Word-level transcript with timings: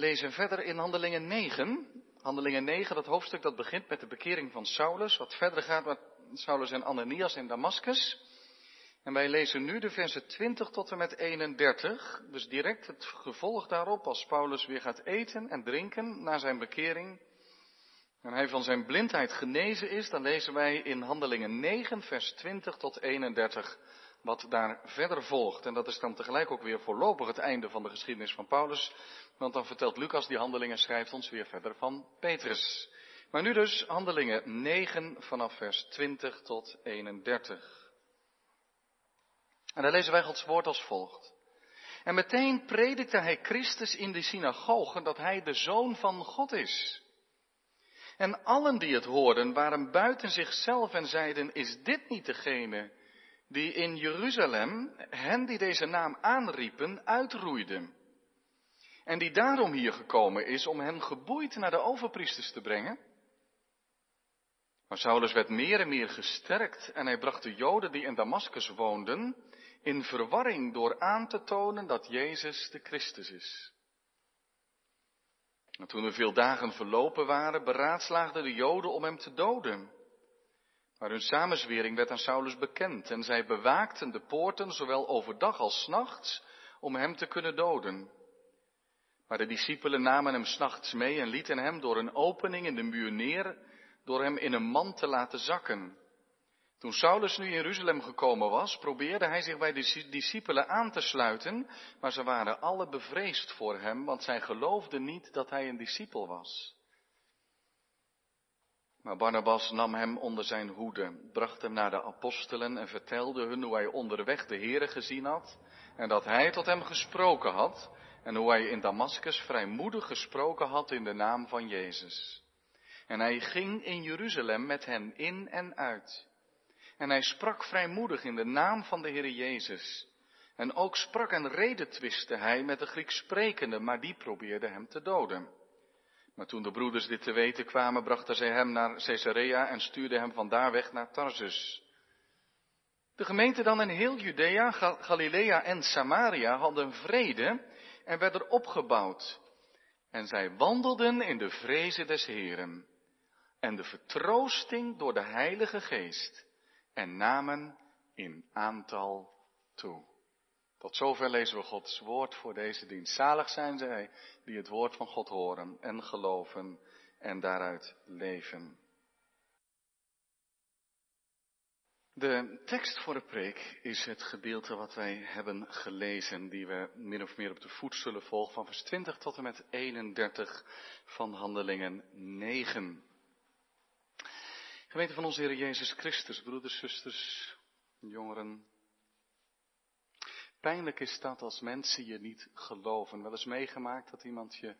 lezen 0.00 0.32
verder 0.32 0.62
in 0.62 0.78
Handelingen 0.78 1.26
9. 1.26 1.86
Handelingen 2.22 2.64
9, 2.64 2.94
dat 2.94 3.06
hoofdstuk 3.06 3.42
dat 3.42 3.56
begint 3.56 3.88
met 3.88 4.00
de 4.00 4.06
bekering 4.06 4.52
van 4.52 4.66
Saulus, 4.66 5.16
wat 5.16 5.34
verder 5.34 5.62
gaat 5.62 5.84
met 5.84 5.98
Saulus 6.32 6.70
en 6.70 6.84
Ananias 6.84 7.36
in 7.36 7.46
Damascus. 7.46 8.18
En 9.04 9.12
wij 9.12 9.28
lezen 9.28 9.64
nu 9.64 9.78
de 9.78 9.90
versen 9.90 10.26
20 10.26 10.70
tot 10.70 10.90
en 10.90 10.98
met 10.98 11.16
31, 11.16 12.22
dus 12.30 12.48
direct 12.48 12.86
het 12.86 13.04
gevolg 13.04 13.66
daarop 13.66 14.06
als 14.06 14.26
Paulus 14.26 14.66
weer 14.66 14.80
gaat 14.80 15.04
eten 15.04 15.48
en 15.48 15.62
drinken 15.62 16.22
na 16.22 16.38
zijn 16.38 16.58
bekering. 16.58 17.20
En 18.22 18.32
hij 18.32 18.48
van 18.48 18.62
zijn 18.62 18.86
blindheid 18.86 19.32
genezen 19.32 19.90
is, 19.90 20.10
dan 20.10 20.22
lezen 20.22 20.54
wij 20.54 20.76
in 20.76 21.02
Handelingen 21.02 21.60
9, 21.60 22.02
vers 22.02 22.32
20 22.32 22.76
tot 22.76 23.00
31 23.00 23.78
wat 24.22 24.46
daar 24.48 24.80
verder 24.84 25.22
volgt. 25.22 25.66
En 25.66 25.74
dat 25.74 25.86
is 25.86 25.98
dan 25.98 26.14
tegelijk 26.14 26.50
ook 26.50 26.62
weer 26.62 26.80
voorlopig 26.80 27.26
het 27.26 27.38
einde 27.38 27.70
van 27.70 27.82
de 27.82 27.88
geschiedenis 27.88 28.34
van 28.34 28.46
Paulus, 28.46 28.92
want 29.38 29.52
dan 29.52 29.66
vertelt 29.66 29.96
Lucas 29.96 30.26
die 30.26 30.38
handelingen, 30.38 30.78
schrijft 30.78 31.12
ons 31.12 31.30
weer 31.30 31.46
verder 31.46 31.74
van 31.74 32.06
Petrus. 32.20 32.90
Maar 33.30 33.42
nu 33.42 33.52
dus 33.52 33.84
handelingen 33.86 34.62
9 34.62 35.16
vanaf 35.18 35.56
vers 35.56 35.82
20 35.90 36.42
tot 36.42 36.76
31. 36.82 37.90
En 39.74 39.82
daar 39.82 39.92
lezen 39.92 40.12
wij 40.12 40.22
Gods 40.22 40.44
woord 40.44 40.66
als 40.66 40.82
volgt. 40.82 41.32
En 42.04 42.14
meteen 42.14 42.64
predikte 42.64 43.18
hij 43.18 43.38
Christus 43.42 43.96
in 43.96 44.12
de 44.12 44.22
synagogen 44.22 45.04
dat 45.04 45.16
hij 45.16 45.42
de 45.42 45.54
zoon 45.54 45.96
van 45.96 46.24
God 46.24 46.52
is. 46.52 47.02
En 48.16 48.44
allen 48.44 48.78
die 48.78 48.94
het 48.94 49.04
hoorden 49.04 49.52
waren 49.52 49.90
buiten 49.90 50.30
zichzelf 50.30 50.92
en 50.92 51.06
zeiden, 51.06 51.52
is 51.52 51.82
dit 51.82 52.08
niet 52.08 52.26
degene 52.26 52.90
die 53.50 53.72
in 53.72 53.96
Jeruzalem 53.96 54.94
hen 55.10 55.46
die 55.46 55.58
deze 55.58 55.86
naam 55.86 56.16
aanriepen 56.20 57.06
uitroeide? 57.06 57.88
En 59.04 59.18
die 59.18 59.30
daarom 59.30 59.72
hier 59.72 59.92
gekomen 59.92 60.46
is 60.46 60.66
om 60.66 60.80
hen 60.80 61.02
geboeid 61.02 61.56
naar 61.56 61.70
de 61.70 61.80
overpriesters 61.80 62.52
te 62.52 62.60
brengen? 62.60 62.98
Maar 64.88 64.98
Saulus 64.98 65.32
werd 65.32 65.48
meer 65.48 65.80
en 65.80 65.88
meer 65.88 66.08
gesterkt 66.08 66.92
en 66.92 67.06
hij 67.06 67.18
bracht 67.18 67.42
de 67.42 67.54
Joden 67.54 67.92
die 67.92 68.04
in 68.04 68.14
Damascus 68.14 68.68
woonden 68.68 69.36
in 69.82 70.02
verwarring 70.02 70.72
door 70.72 71.00
aan 71.00 71.28
te 71.28 71.42
tonen 71.44 71.86
dat 71.86 72.06
Jezus 72.06 72.70
de 72.70 72.78
Christus 72.82 73.30
is. 73.30 73.72
En 75.78 75.86
toen 75.86 76.04
er 76.04 76.12
veel 76.12 76.32
dagen 76.32 76.72
verlopen 76.72 77.26
waren, 77.26 77.64
beraadslaagden 77.64 78.42
de 78.42 78.54
Joden 78.54 78.92
om 78.92 79.04
hem 79.04 79.16
te 79.16 79.34
doden. 79.34 79.90
Maar 81.00 81.10
hun 81.10 81.20
samenzwering 81.20 81.96
werd 81.96 82.10
aan 82.10 82.18
Saulus 82.18 82.58
bekend 82.58 83.10
en 83.10 83.22
zij 83.22 83.46
bewaakten 83.46 84.10
de 84.10 84.20
poorten 84.20 84.72
zowel 84.72 85.08
overdag 85.08 85.58
als 85.58 85.86
nachts 85.86 86.44
om 86.80 86.96
hem 86.96 87.16
te 87.16 87.26
kunnen 87.26 87.56
doden. 87.56 88.10
Maar 89.28 89.38
de 89.38 89.46
discipelen 89.46 90.02
namen 90.02 90.32
hem 90.32 90.44
s'nachts 90.44 90.92
mee 90.92 91.20
en 91.20 91.28
lieten 91.28 91.58
hem 91.58 91.80
door 91.80 91.96
een 91.96 92.14
opening 92.14 92.66
in 92.66 92.74
de 92.74 92.82
muur 92.82 93.12
neer, 93.12 93.56
door 94.04 94.22
hem 94.22 94.36
in 94.36 94.52
een 94.52 94.70
mand 94.70 94.96
te 94.96 95.06
laten 95.06 95.38
zakken. 95.38 95.96
Toen 96.78 96.92
Saulus 96.92 97.38
nu 97.38 97.44
in 97.44 97.52
Jeruzalem 97.52 98.02
gekomen 98.02 98.50
was, 98.50 98.78
probeerde 98.78 99.26
hij 99.26 99.42
zich 99.42 99.58
bij 99.58 99.72
de 99.72 100.06
discipelen 100.10 100.68
aan 100.68 100.90
te 100.90 101.00
sluiten, 101.00 101.70
maar 102.00 102.12
ze 102.12 102.22
waren 102.22 102.60
alle 102.60 102.88
bevreesd 102.88 103.52
voor 103.52 103.78
hem, 103.78 104.04
want 104.04 104.22
zij 104.22 104.40
geloofden 104.40 105.04
niet 105.04 105.32
dat 105.32 105.50
hij 105.50 105.68
een 105.68 105.76
discipel 105.76 106.26
was. 106.26 106.78
Maar 109.02 109.16
Barnabas 109.16 109.70
nam 109.70 109.94
hem 109.94 110.18
onder 110.18 110.44
zijn 110.44 110.68
hoede, 110.68 111.30
bracht 111.32 111.62
hem 111.62 111.72
naar 111.72 111.90
de 111.90 112.02
apostelen 112.02 112.78
en 112.78 112.88
vertelde 112.88 113.46
hun 113.46 113.62
hoe 113.62 113.74
hij 113.74 113.86
onderweg 113.86 114.46
de 114.46 114.58
Here 114.58 114.88
gezien 114.88 115.24
had 115.24 115.58
en 115.96 116.08
dat 116.08 116.24
hij 116.24 116.50
tot 116.50 116.66
hem 116.66 116.82
gesproken 116.82 117.52
had 117.52 117.90
en 118.22 118.34
hoe 118.34 118.50
hij 118.50 118.62
in 118.62 118.80
Damascus 118.80 119.40
vrijmoedig 119.40 120.06
gesproken 120.06 120.66
had 120.66 120.90
in 120.90 121.04
de 121.04 121.12
naam 121.12 121.48
van 121.48 121.68
Jezus. 121.68 122.44
En 123.06 123.20
hij 123.20 123.40
ging 123.40 123.84
in 123.84 124.02
Jeruzalem 124.02 124.66
met 124.66 124.84
hen 124.84 125.16
in 125.16 125.48
en 125.48 125.76
uit. 125.76 126.26
En 126.98 127.10
hij 127.10 127.22
sprak 127.22 127.64
vrijmoedig 127.64 128.24
in 128.24 128.36
de 128.36 128.44
naam 128.44 128.84
van 128.84 129.02
de 129.02 129.10
Heer 129.10 129.28
Jezus. 129.28 130.08
En 130.56 130.74
ook 130.74 130.96
sprak 130.96 131.30
en 131.30 131.48
redetwiste 131.48 132.36
hij 132.36 132.62
met 132.62 132.78
de 132.78 132.86
Grieks 132.86 133.16
sprekende, 133.16 133.78
maar 133.78 134.00
die 134.00 134.14
probeerde 134.14 134.68
hem 134.68 134.88
te 134.88 135.02
doden. 135.02 135.48
Maar 136.34 136.46
toen 136.46 136.62
de 136.62 136.70
broeders 136.70 137.06
dit 137.06 137.22
te 137.22 137.32
weten 137.32 137.64
kwamen, 137.64 138.04
brachten 138.04 138.34
zij 138.34 138.50
hem 138.50 138.72
naar 138.72 139.02
Caesarea 139.04 139.68
en 139.68 139.80
stuurden 139.80 140.20
hem 140.20 140.32
vandaar 140.32 140.72
weg 140.72 140.92
naar 140.92 141.12
Tarsus. 141.12 141.82
De 143.16 143.24
gemeente 143.24 143.62
dan 143.62 143.80
in 143.80 143.88
heel 143.88 144.16
Judea, 144.16 144.70
Galilea 145.00 145.62
en 145.62 145.82
Samaria 145.82 146.56
hadden 146.56 146.92
vrede 146.92 147.66
en 148.04 148.18
werden 148.18 148.50
opgebouwd. 148.50 149.40
En 150.10 150.26
zij 150.26 150.56
wandelden 150.56 151.20
in 151.20 151.38
de 151.38 151.50
vrezen 151.50 152.06
des 152.06 152.26
Heren 152.26 152.86
en 153.60 153.76
de 153.76 153.84
vertroosting 153.84 154.98
door 154.98 155.14
de 155.14 155.24
Heilige 155.24 155.80
Geest 155.80 156.46
en 156.94 157.16
namen 157.16 157.78
in 158.14 158.44
aantal 158.52 159.30
toe. 159.74 160.09
Tot 160.80 160.96
zover 160.96 161.30
lezen 161.30 161.56
we 161.56 161.62
Gods 161.62 161.98
woord 161.98 162.34
voor 162.34 162.54
deze 162.54 162.86
dienst. 162.86 163.14
Zalig 163.14 163.48
zijn 163.48 163.78
zij 163.78 164.10
die 164.44 164.56
het 164.56 164.68
woord 164.68 164.96
van 164.96 165.06
God 165.06 165.28
horen 165.28 165.76
en 165.80 166.02
geloven 166.02 166.80
en 167.18 167.40
daaruit 167.40 167.94
leven. 168.04 168.78
De 172.12 172.62
tekst 172.64 173.02
voor 173.02 173.14
de 173.14 173.24
preek 173.24 173.78
is 173.82 174.04
het 174.04 174.22
gedeelte 174.22 174.74
wat 174.74 174.94
wij 174.94 175.14
hebben 175.14 175.72
gelezen, 175.72 176.48
die 176.48 176.66
we 176.66 176.90
min 176.94 177.22
of 177.22 177.36
meer 177.36 177.50
op 177.50 177.60
de 177.60 177.68
voet 177.68 177.94
zullen 177.94 178.22
volgen, 178.22 178.54
van 178.54 178.66
vers 178.66 178.82
20 178.82 179.18
tot 179.18 179.36
en 179.36 179.42
met 179.42 179.64
31 179.70 180.64
van 181.04 181.34
Handelingen 181.34 182.04
9. 182.12 183.04
Gemeente 184.88 185.14
van 185.14 185.24
onze 185.24 185.40
Heer 185.40 185.54
Jezus 185.54 185.92
Christus, 185.92 186.42
broeders, 186.42 186.78
zusters, 186.78 187.56
jongeren. 187.98 188.69
Pijnlijk 190.60 191.00
is 191.00 191.20
dat 191.20 191.42
als 191.42 191.60
mensen 191.60 192.06
je 192.06 192.18
niet 192.18 192.48
geloven. 192.54 193.22
Wel 193.22 193.30
eens 193.30 193.44
meegemaakt 193.44 194.10
dat 194.10 194.24
iemand 194.24 194.56
je 194.56 194.76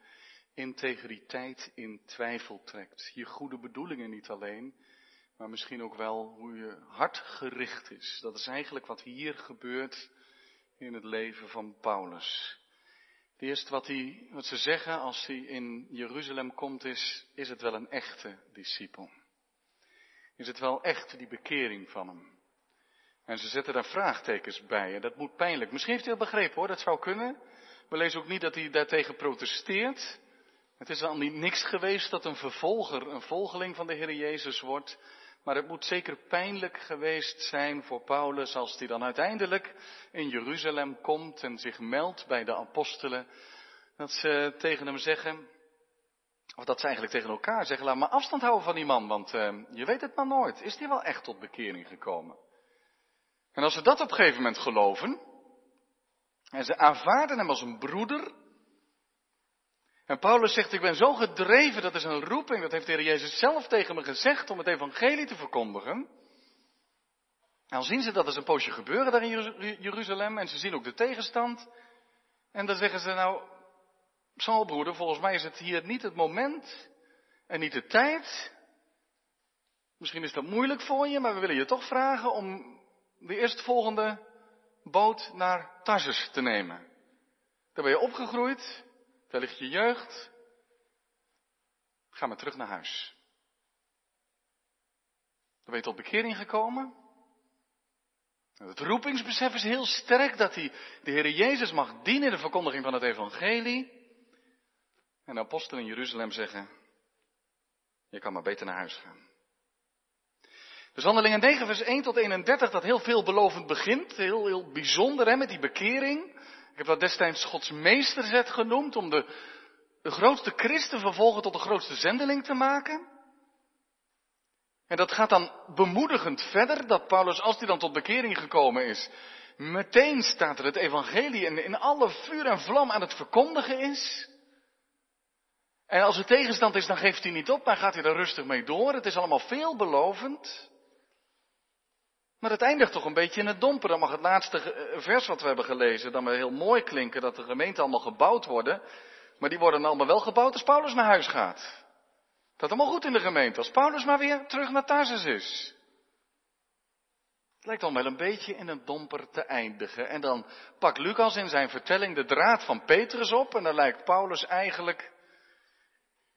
integriteit 0.54 1.72
in 1.74 2.00
twijfel 2.04 2.62
trekt. 2.64 3.10
Je 3.14 3.24
goede 3.24 3.58
bedoelingen 3.58 4.10
niet 4.10 4.28
alleen, 4.28 4.74
maar 5.36 5.50
misschien 5.50 5.82
ook 5.82 5.94
wel 5.94 6.34
hoe 6.38 6.56
je 6.56 6.76
hart 6.88 7.16
gericht 7.16 7.90
is. 7.90 8.19
Dat 8.20 8.36
is 8.36 8.46
eigenlijk 8.46 8.86
wat 8.86 9.02
hier 9.02 9.34
gebeurt 9.34 10.10
in 10.78 10.94
het 10.94 11.04
leven 11.04 11.48
van 11.48 11.76
Paulus. 11.80 12.58
Het 13.32 13.42
eerste 13.42 13.70
wat, 13.70 13.90
wat 14.30 14.44
ze 14.44 14.56
zeggen 14.56 15.00
als 15.00 15.26
hij 15.26 15.36
in 15.36 15.86
Jeruzalem 15.90 16.54
komt 16.54 16.84
is, 16.84 17.26
is 17.34 17.48
het 17.48 17.60
wel 17.60 17.74
een 17.74 17.90
echte 17.90 18.38
discipel? 18.52 19.10
is 20.40 20.46
het 20.46 20.58
wel 20.58 20.82
echt 20.82 21.19
die 21.19 21.28
bekering 21.28 21.90
van 21.90 22.08
hem. 22.08 22.39
En 23.25 23.38
ze 23.38 23.48
zetten 23.48 23.75
daar 23.75 23.84
vraagtekens 23.84 24.66
bij 24.66 24.94
en 24.94 25.00
dat 25.00 25.16
moet 25.16 25.36
pijnlijk. 25.36 25.72
Misschien 25.72 25.92
heeft 25.92 26.06
hij 26.06 26.14
het 26.14 26.22
begrepen 26.22 26.54
hoor, 26.54 26.69
dat 26.69 26.81
zou 26.81 26.98
kunnen. 26.98 27.36
We 27.88 27.97
lezen 27.97 28.20
ook 28.20 28.28
niet 28.28 28.41
dat 28.41 28.54
hij 28.54 28.70
daartegen 28.70 29.16
protesteert. 29.16 30.20
Het 30.78 30.91
is 30.91 31.03
al 31.03 31.16
niet 31.16 31.34
niks 31.34 31.64
geweest 31.64 32.10
dat 32.10 32.25
een 32.25 32.36
vervolger, 32.36 33.08
een 33.08 33.22
volgeling 33.22 33.76
van 33.76 33.86
de 33.86 33.94
Heer 33.94 34.12
Jezus 34.12 34.60
wordt. 34.60 34.98
Maar 35.44 35.54
het 35.54 35.69
moet 35.69 35.84
zeker 35.84 36.16
pijnlijk 36.28 36.78
geweest 36.78 37.42
zijn 37.42 37.82
voor 37.82 38.00
Paulus 38.04 38.56
als 38.56 38.78
hij 38.78 38.86
dan 38.86 39.04
uiteindelijk 39.04 39.75
in 40.12 40.28
Jeruzalem 40.28 41.00
komt 41.00 41.42
en 41.42 41.58
zich 41.58 41.78
meldt 41.78 42.26
bij 42.26 42.44
de 42.44 42.56
apostelen. 42.56 43.26
Dat 43.97 44.10
ze 44.10 44.54
tegen 44.58 44.87
hem 44.87 44.98
zeggen, 44.98 45.48
of 46.56 46.64
dat 46.64 46.81
ze 46.81 46.87
eigenlijk 46.87 47.14
tegen 47.14 47.31
elkaar 47.31 47.66
zeggen, 47.66 47.87
laat 47.87 47.97
maar 47.97 48.08
afstand 48.08 48.42
houden 48.42 48.64
van 48.64 48.75
die 48.75 48.84
man, 48.84 49.08
want 49.08 49.34
uh, 49.34 49.52
je 49.72 49.84
weet 49.84 50.00
het 50.00 50.16
maar 50.16 50.26
nooit. 50.26 50.60
Is 50.60 50.76
die 50.76 50.88
wel 50.88 51.02
echt 51.02 51.25
tot 51.25 51.38
bekering 51.38 51.88
gekomen? 51.88 52.37
En 53.53 53.62
als 53.62 53.75
ze 53.75 53.83
dat 53.83 54.00
op 54.00 54.11
een 54.11 54.16
gegeven 54.16 54.37
moment 54.37 54.59
geloven, 54.59 55.21
en 56.50 56.65
ze 56.65 56.77
aanvaarden 56.77 57.38
hem 57.38 57.49
als 57.49 57.62
een 57.62 57.78
broeder, 57.78 58.33
en 60.11 60.19
Paulus 60.19 60.55
zegt, 60.55 60.73
ik 60.73 60.81
ben 60.81 60.94
zo 60.94 61.14
gedreven, 61.14 61.82
dat 61.82 61.94
is 61.94 62.05
een 62.05 62.25
roeping, 62.25 62.62
dat 62.62 62.73
heeft 62.73 62.87
de 62.87 62.93
Heer 62.93 63.02
Jezus 63.02 63.38
zelf 63.38 63.67
tegen 63.67 63.94
me 63.94 64.02
gezegd 64.02 64.50
om 64.50 64.58
het 64.58 64.67
evangelie 64.67 65.26
te 65.26 65.37
verkondigen. 65.37 66.08
En 67.70 67.76
dan 67.76 67.82
zien 67.82 68.02
ze 68.02 68.12
dat 68.12 68.26
is 68.26 68.37
een 68.37 68.44
poosje 68.44 68.70
gebeuren 68.70 69.12
daar 69.12 69.23
in 69.23 69.76
Jeruzalem 69.81 70.38
en 70.38 70.49
ze 70.49 70.58
zien 70.58 70.75
ook 70.75 70.85
de 70.85 70.94
tegenstand. 70.94 71.69
En 72.53 72.67
dan 72.67 72.76
zeggen 72.76 73.00
ze 73.00 73.08
nou, 73.08 73.43
Saul, 74.37 74.64
broeder, 74.64 74.94
volgens 74.94 75.20
mij 75.20 75.35
is 75.35 75.43
het 75.43 75.58
hier 75.58 75.87
niet 75.87 76.03
het 76.03 76.14
moment 76.14 76.88
en 77.46 77.61
niet 77.61 77.73
de 77.73 77.87
tijd. 77.87 78.53
Misschien 79.99 80.23
is 80.23 80.32
dat 80.32 80.44
moeilijk 80.44 80.81
voor 80.81 81.08
je, 81.08 81.20
maar 81.20 81.35
we 81.35 81.41
willen 81.41 81.56
je 81.56 81.64
toch 81.64 81.87
vragen 81.87 82.32
om 82.32 82.80
de 83.20 83.37
eerstvolgende 83.37 84.26
boot 84.82 85.31
naar 85.32 85.81
Tarsus 85.82 86.31
te 86.32 86.40
nemen. 86.40 86.88
Daar 87.72 87.84
ben 87.84 87.93
je 87.93 87.99
opgegroeid, 87.99 88.84
daar 89.28 89.40
ligt 89.40 89.58
je 89.58 89.69
jeugd. 89.69 90.31
Ga 92.11 92.26
maar 92.26 92.37
terug 92.37 92.56
naar 92.56 92.69
huis. 92.69 93.14
Dan 95.64 95.64
ben 95.64 95.76
je 95.76 95.82
tot 95.82 95.96
bekering 95.96 96.37
gekomen. 96.37 96.94
Het 98.55 98.78
roepingsbesef 98.78 99.55
is 99.55 99.62
heel 99.62 99.87
sterk 99.87 100.37
dat 100.37 100.55
hij 100.55 100.72
de 101.02 101.11
Heer 101.11 101.31
Jezus 101.31 101.72
mag 101.72 102.02
dienen 102.02 102.25
in 102.25 102.34
de 102.34 102.40
verkondiging 102.40 102.84
van 102.84 102.93
het 102.93 103.02
evangelie. 103.02 103.99
En 105.25 105.34
de 105.34 105.40
apostelen 105.40 105.81
in 105.82 105.88
Jeruzalem 105.88 106.31
zeggen, 106.31 106.69
je 108.08 108.19
kan 108.19 108.32
maar 108.32 108.43
beter 108.43 108.67
naar 108.67 108.76
huis 108.76 108.96
gaan. 108.96 109.30
Dus 111.00 111.08
handelingen 111.08 111.41
9 111.41 111.67
vers 111.67 111.81
1 111.81 112.02
tot 112.02 112.17
31 112.17 112.70
dat 112.70 112.82
heel 112.82 112.99
veelbelovend 112.99 113.67
begint, 113.67 114.17
heel, 114.17 114.47
heel 114.47 114.73
bijzonder 114.73 115.26
hè, 115.26 115.37
met 115.37 115.49
die 115.49 115.58
bekering. 115.58 116.25
Ik 116.70 116.76
heb 116.76 116.87
dat 116.87 117.00
destijds 117.00 117.44
Gods 117.44 117.70
meesterzet 117.70 118.50
genoemd 118.50 118.97
om 118.97 119.11
de, 119.11 119.26
de 120.02 120.11
grootste 120.11 120.52
christen 120.56 121.00
vervolgen 121.00 121.43
tot 121.43 121.52
de 121.52 121.58
grootste 121.58 121.94
zendeling 121.94 122.44
te 122.44 122.55
maken. 122.55 123.08
En 124.87 124.97
dat 124.97 125.12
gaat 125.12 125.29
dan 125.29 125.50
bemoedigend 125.75 126.43
verder, 126.43 126.87
dat 126.87 127.06
Paulus, 127.06 127.41
als 127.41 127.58
hij 127.58 127.67
dan 127.67 127.79
tot 127.79 127.93
bekering 127.93 128.38
gekomen 128.38 128.87
is, 128.87 129.11
meteen 129.56 130.23
staat 130.23 130.58
er 130.58 130.64
het 130.64 130.76
evangelie 130.76 131.44
in, 131.44 131.64
in 131.64 131.76
alle 131.76 132.11
vuur 132.11 132.46
en 132.46 132.61
vlam 132.61 132.91
aan 132.91 133.00
het 133.00 133.14
verkondigen 133.14 133.79
is. 133.79 134.29
En 135.87 136.03
als 136.03 136.19
er 136.19 136.25
tegenstand 136.26 136.75
is, 136.75 136.87
dan 136.87 136.96
geeft 136.96 137.23
hij 137.23 137.32
niet 137.32 137.50
op, 137.50 137.64
dan 137.64 137.76
gaat 137.76 137.94
hij 137.94 138.03
er 138.03 138.17
rustig 138.17 138.44
mee 138.44 138.64
door. 138.64 138.93
Het 138.93 139.06
is 139.06 139.17
allemaal 139.17 139.38
veelbelovend. 139.38 140.69
Maar 142.40 142.50
het 142.50 142.62
eindigt 142.62 142.92
toch 142.92 143.04
een 143.04 143.14
beetje 143.14 143.40
in 143.40 143.46
het 143.46 143.60
domper. 143.60 143.88
Dan 143.88 143.98
mag 143.98 144.10
het 144.10 144.20
laatste 144.20 144.72
eh, 144.72 145.00
vers 145.00 145.26
wat 145.26 145.40
we 145.40 145.46
hebben 145.46 145.64
gelezen 145.64 146.12
dan 146.12 146.25
wel 146.25 146.34
heel 146.34 146.50
mooi 146.50 146.82
klinken, 146.82 147.20
dat 147.20 147.37
de 147.37 147.42
gemeente 147.42 147.81
allemaal 147.81 148.00
gebouwd 148.00 148.46
worden. 148.46 148.82
Maar 149.38 149.50
die 149.50 149.58
worden 149.58 149.84
allemaal 149.84 150.06
wel 150.06 150.20
gebouwd 150.20 150.52
als 150.52 150.62
Paulus 150.62 150.94
naar 150.94 151.04
huis 151.04 151.26
gaat. 151.26 151.84
Dat 152.56 152.70
allemaal 152.70 152.90
goed 152.90 153.04
in 153.04 153.12
de 153.12 153.20
gemeente, 153.20 153.58
als 153.58 153.70
Paulus 153.70 154.04
maar 154.04 154.19
weer 154.19 154.46
terug 154.46 154.70
naar 154.70 154.84
Tarsus 154.84 155.25
is. 155.25 155.75
Het 157.56 157.66
lijkt 157.66 157.82
dan 157.82 157.94
wel 157.94 158.06
een 158.06 158.16
beetje 158.16 158.54
in 158.54 158.69
een 158.69 158.84
domper 158.84 159.31
te 159.31 159.44
eindigen. 159.44 160.08
En 160.08 160.20
dan 160.20 160.46
pakt 160.78 160.98
Lucas 160.98 161.36
in 161.36 161.48
zijn 161.48 161.69
vertelling 161.69 162.14
de 162.14 162.25
draad 162.25 162.64
van 162.64 162.84
Petrus 162.84 163.32
op. 163.32 163.54
En 163.54 163.62
dan 163.62 163.75
lijkt 163.75 164.04
Paulus 164.04 164.46
eigenlijk, 164.46 165.12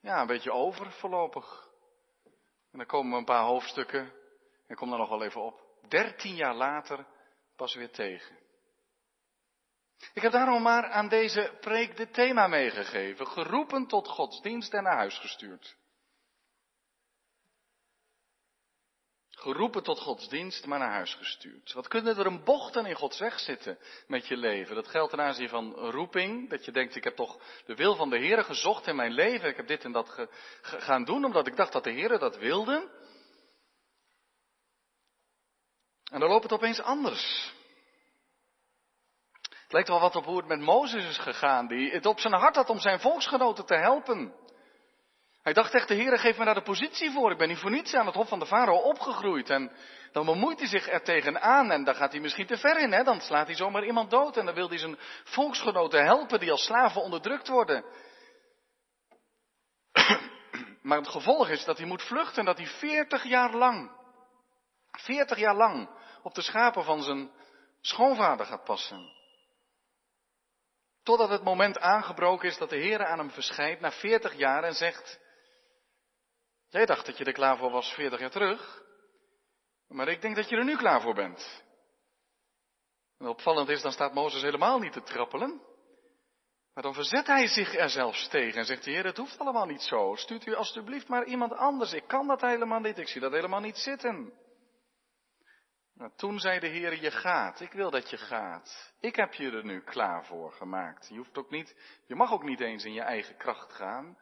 ja, 0.02 0.22
een 0.22 0.28
beetje 0.28 0.52
over 0.52 0.92
voorlopig. 0.92 1.68
En 2.72 2.78
dan 2.78 2.88
komen 2.88 3.12
we 3.12 3.18
een 3.18 3.26
paar 3.26 3.44
hoofdstukken, 3.44 4.14
en 4.68 4.76
kom 4.76 4.90
daar 4.90 5.00
nog 5.00 5.10
wel 5.10 5.24
even 5.24 5.42
op, 5.42 5.62
dertien 5.88 6.36
jaar 6.36 6.56
later 6.56 7.06
pas 7.56 7.76
weer 7.76 7.92
tegen. 7.92 8.42
Ik 10.14 10.22
heb 10.22 10.32
daarom 10.32 10.62
maar 10.62 10.86
aan 10.86 11.10
deze 11.10 11.58
preek 11.62 11.98
dit 11.98 12.14
thema 12.14 12.48
meegegeven. 12.48 13.28
Geroepen 13.28 13.88
tot 13.88 14.08
godsdienst 14.08 14.74
en 14.74 14.84
naar 14.84 14.96
huis 14.96 15.18
gestuurd. 15.18 15.76
Geroepen 19.44 19.84
tot 19.84 20.00
godsdienst, 20.00 20.66
maar 20.66 20.80
naar 20.80 20.92
huis 20.92 21.14
gestuurd. 21.14 21.74
Wat 21.74 21.88
kunnen 21.88 22.18
er 22.18 22.26
een 22.26 22.44
bochten 22.44 22.86
in 22.86 22.96
Gods 22.96 23.20
weg 23.20 23.40
zitten 23.40 23.78
met 24.08 24.28
je 24.28 24.38
leven? 24.38 24.76
Dat 24.76 24.88
geldt 24.88 25.10
ten 25.10 25.22
aanzien 25.22 25.50
van 25.50 25.74
roeping. 25.74 26.50
Dat 26.50 26.66
je 26.66 26.72
denkt, 26.72 26.96
ik 26.96 27.04
heb 27.04 27.16
toch 27.16 27.40
de 27.66 27.76
wil 27.76 27.96
van 27.96 28.10
de 28.10 28.18
Heer 28.18 28.44
gezocht 28.44 28.88
in 28.88 28.96
mijn 28.96 29.12
leven. 29.12 29.50
Ik 29.50 29.56
heb 29.58 29.68
dit 29.68 29.84
en 29.84 29.92
dat 29.92 30.28
gaan 30.62 31.04
doen, 31.04 31.26
omdat 31.26 31.48
ik 31.48 31.56
dacht 31.56 31.72
dat 31.72 31.84
de 31.84 31.92
Heer 31.92 32.20
dat 32.20 32.38
wilde. 32.38 32.90
En 36.14 36.20
dan 36.20 36.30
loopt 36.30 36.44
het 36.44 36.54
opeens 36.54 36.82
anders. 36.82 37.54
Het 39.50 39.72
lijkt 39.72 39.88
wel 39.88 40.00
wat 40.00 40.16
op 40.16 40.26
hoe 40.26 40.38
het 40.38 40.48
met 40.48 40.60
Mozes 40.60 41.06
is 41.06 41.18
gegaan, 41.18 41.68
die 41.68 41.92
het 41.92 42.06
op 42.06 42.20
zijn 42.20 42.34
hart 42.34 42.56
had 42.56 42.70
om 42.70 42.80
zijn 42.80 43.00
volksgenoten 43.00 43.66
te 43.66 43.76
helpen. 43.76 44.34
Hij 45.42 45.54
dacht 45.54 45.74
echt, 45.74 45.88
de 45.88 45.94
Heer 45.94 46.20
geeft 46.20 46.38
me 46.38 46.46
daar 46.46 46.54
de 46.54 46.62
positie 46.62 47.12
voor. 47.12 47.32
Ik 47.32 47.38
ben 47.38 47.48
niet 47.48 47.58
voor 47.60 47.72
niets 47.72 47.94
aan 47.94 48.06
het 48.06 48.16
hof 48.16 48.28
van 48.28 48.40
de 48.40 48.46
farao 48.46 48.76
opgegroeid. 48.76 49.50
En 49.50 49.72
dan 50.12 50.26
bemoeit 50.26 50.60
hij 50.60 50.68
zich 50.68 50.90
er 50.90 51.04
tegenaan 51.04 51.72
en 51.72 51.84
dan 51.84 51.96
gaat 51.96 52.12
hij 52.12 52.22
misschien 52.22 52.46
te 52.46 52.58
ver 52.58 52.80
in. 52.80 52.92
Hè? 52.92 53.04
Dan 53.04 53.22
slaat 53.22 53.48
hij 53.48 53.56
zomaar 53.56 53.86
iemand 53.86 54.10
dood 54.10 54.38
en 54.38 54.46
dan 54.46 54.56
wil 54.56 54.70
hij 54.70 54.78
zijn 54.78 55.00
volksgenoten 55.24 56.04
helpen 56.04 56.40
die 56.40 56.52
als 56.52 56.66
slaven 56.66 57.02
onderdrukt 57.02 57.48
worden. 57.48 57.86
Maar 60.82 60.98
het 60.98 61.08
gevolg 61.08 61.50
is 61.50 61.66
dat 61.66 61.78
hij 61.78 61.88
moet 61.88 62.04
vluchten 62.04 62.40
en 62.40 62.46
dat 62.46 62.58
hij 62.58 62.68
40 62.68 63.24
jaar 63.24 63.56
lang, 63.56 63.92
40 64.92 65.38
jaar 65.38 65.56
lang 65.56 65.90
op 66.24 66.34
de 66.34 66.42
schapen 66.42 66.84
van 66.84 67.04
zijn 67.04 67.32
schoonvader 67.82 68.46
gaat 68.46 68.64
passen. 68.64 69.12
Totdat 71.04 71.30
het 71.30 71.44
moment 71.44 71.80
aangebroken 71.80 72.50
is 72.50 72.58
dat 72.58 72.70
de 72.70 72.78
Heer 72.78 73.06
aan 73.06 73.18
hem 73.18 73.32
verschijnt 73.32 73.80
na 73.80 73.92
40 73.92 74.34
jaar 74.34 74.64
en 74.64 74.74
zegt, 74.74 75.22
Jij 76.74 76.86
dacht 76.86 77.06
dat 77.06 77.18
je 77.18 77.24
er 77.24 77.34
klaar 77.34 77.58
voor 77.58 77.72
was 77.72 77.94
40 77.94 78.20
jaar 78.20 78.32
terug. 78.32 78.84
Maar 79.88 80.08
ik 80.08 80.22
denk 80.22 80.36
dat 80.36 80.50
je 80.50 80.56
er 80.56 80.64
nu 80.64 80.78
klaar 80.78 81.02
voor 81.02 81.14
bent. 81.14 81.64
En 83.18 83.28
opvallend 83.28 83.70
is, 83.70 83.82
dan 83.82 83.92
staat 83.92 84.14
Mozes 84.14 84.42
helemaal 84.42 84.80
niet 84.80 84.94
te 84.94 85.04
trappelen. 85.04 85.62
Maar 86.74 86.84
dan 86.84 86.94
verzet 86.94 87.28
hij 87.28 87.48
zich 87.48 87.76
er 87.76 87.90
zelfs 87.90 88.28
tegen 88.28 88.60
en 88.60 88.66
zegt, 88.66 88.86
Heer, 88.86 89.06
het 89.06 89.18
hoeft 89.18 89.40
allemaal 89.40 89.66
niet 89.66 89.82
zo. 89.82 90.16
Stuurt 90.16 90.46
u 90.46 90.56
alstublieft 90.56 91.08
maar 91.08 91.26
iemand 91.26 91.54
anders. 91.54 91.94
Ik 91.94 92.08
kan 92.08 92.28
dat 92.28 92.42
helemaal 92.42 92.80
niet. 92.80 92.98
Ik 92.98 93.08
zie 93.08 93.22
dat 93.22 93.32
helemaal 93.32 93.60
niet 93.60 93.78
zitten. 93.78 94.34
Maar 95.94 96.16
toen 96.16 96.40
zei 96.40 96.60
de 96.60 96.68
Heer, 96.68 97.02
je 97.02 97.12
gaat. 97.12 97.60
Ik 97.60 97.72
wil 97.72 97.92
dat 97.92 98.10
je 98.10 98.18
gaat. 98.18 98.94
Ik 99.00 99.16
heb 99.16 99.34
je 99.34 99.52
er 99.52 99.66
nu 99.66 99.82
klaar 99.82 100.26
voor 100.26 100.52
gemaakt. 100.52 101.08
Je 101.10 101.18
hoeft 101.18 101.38
ook 101.38 101.50
niet, 101.50 101.76
je 102.08 102.16
mag 102.16 102.32
ook 102.32 102.44
niet 102.44 102.60
eens 102.60 102.86
in 102.86 102.94
je 102.94 103.02
eigen 103.02 103.38
kracht 103.38 103.74
gaan. 103.74 104.18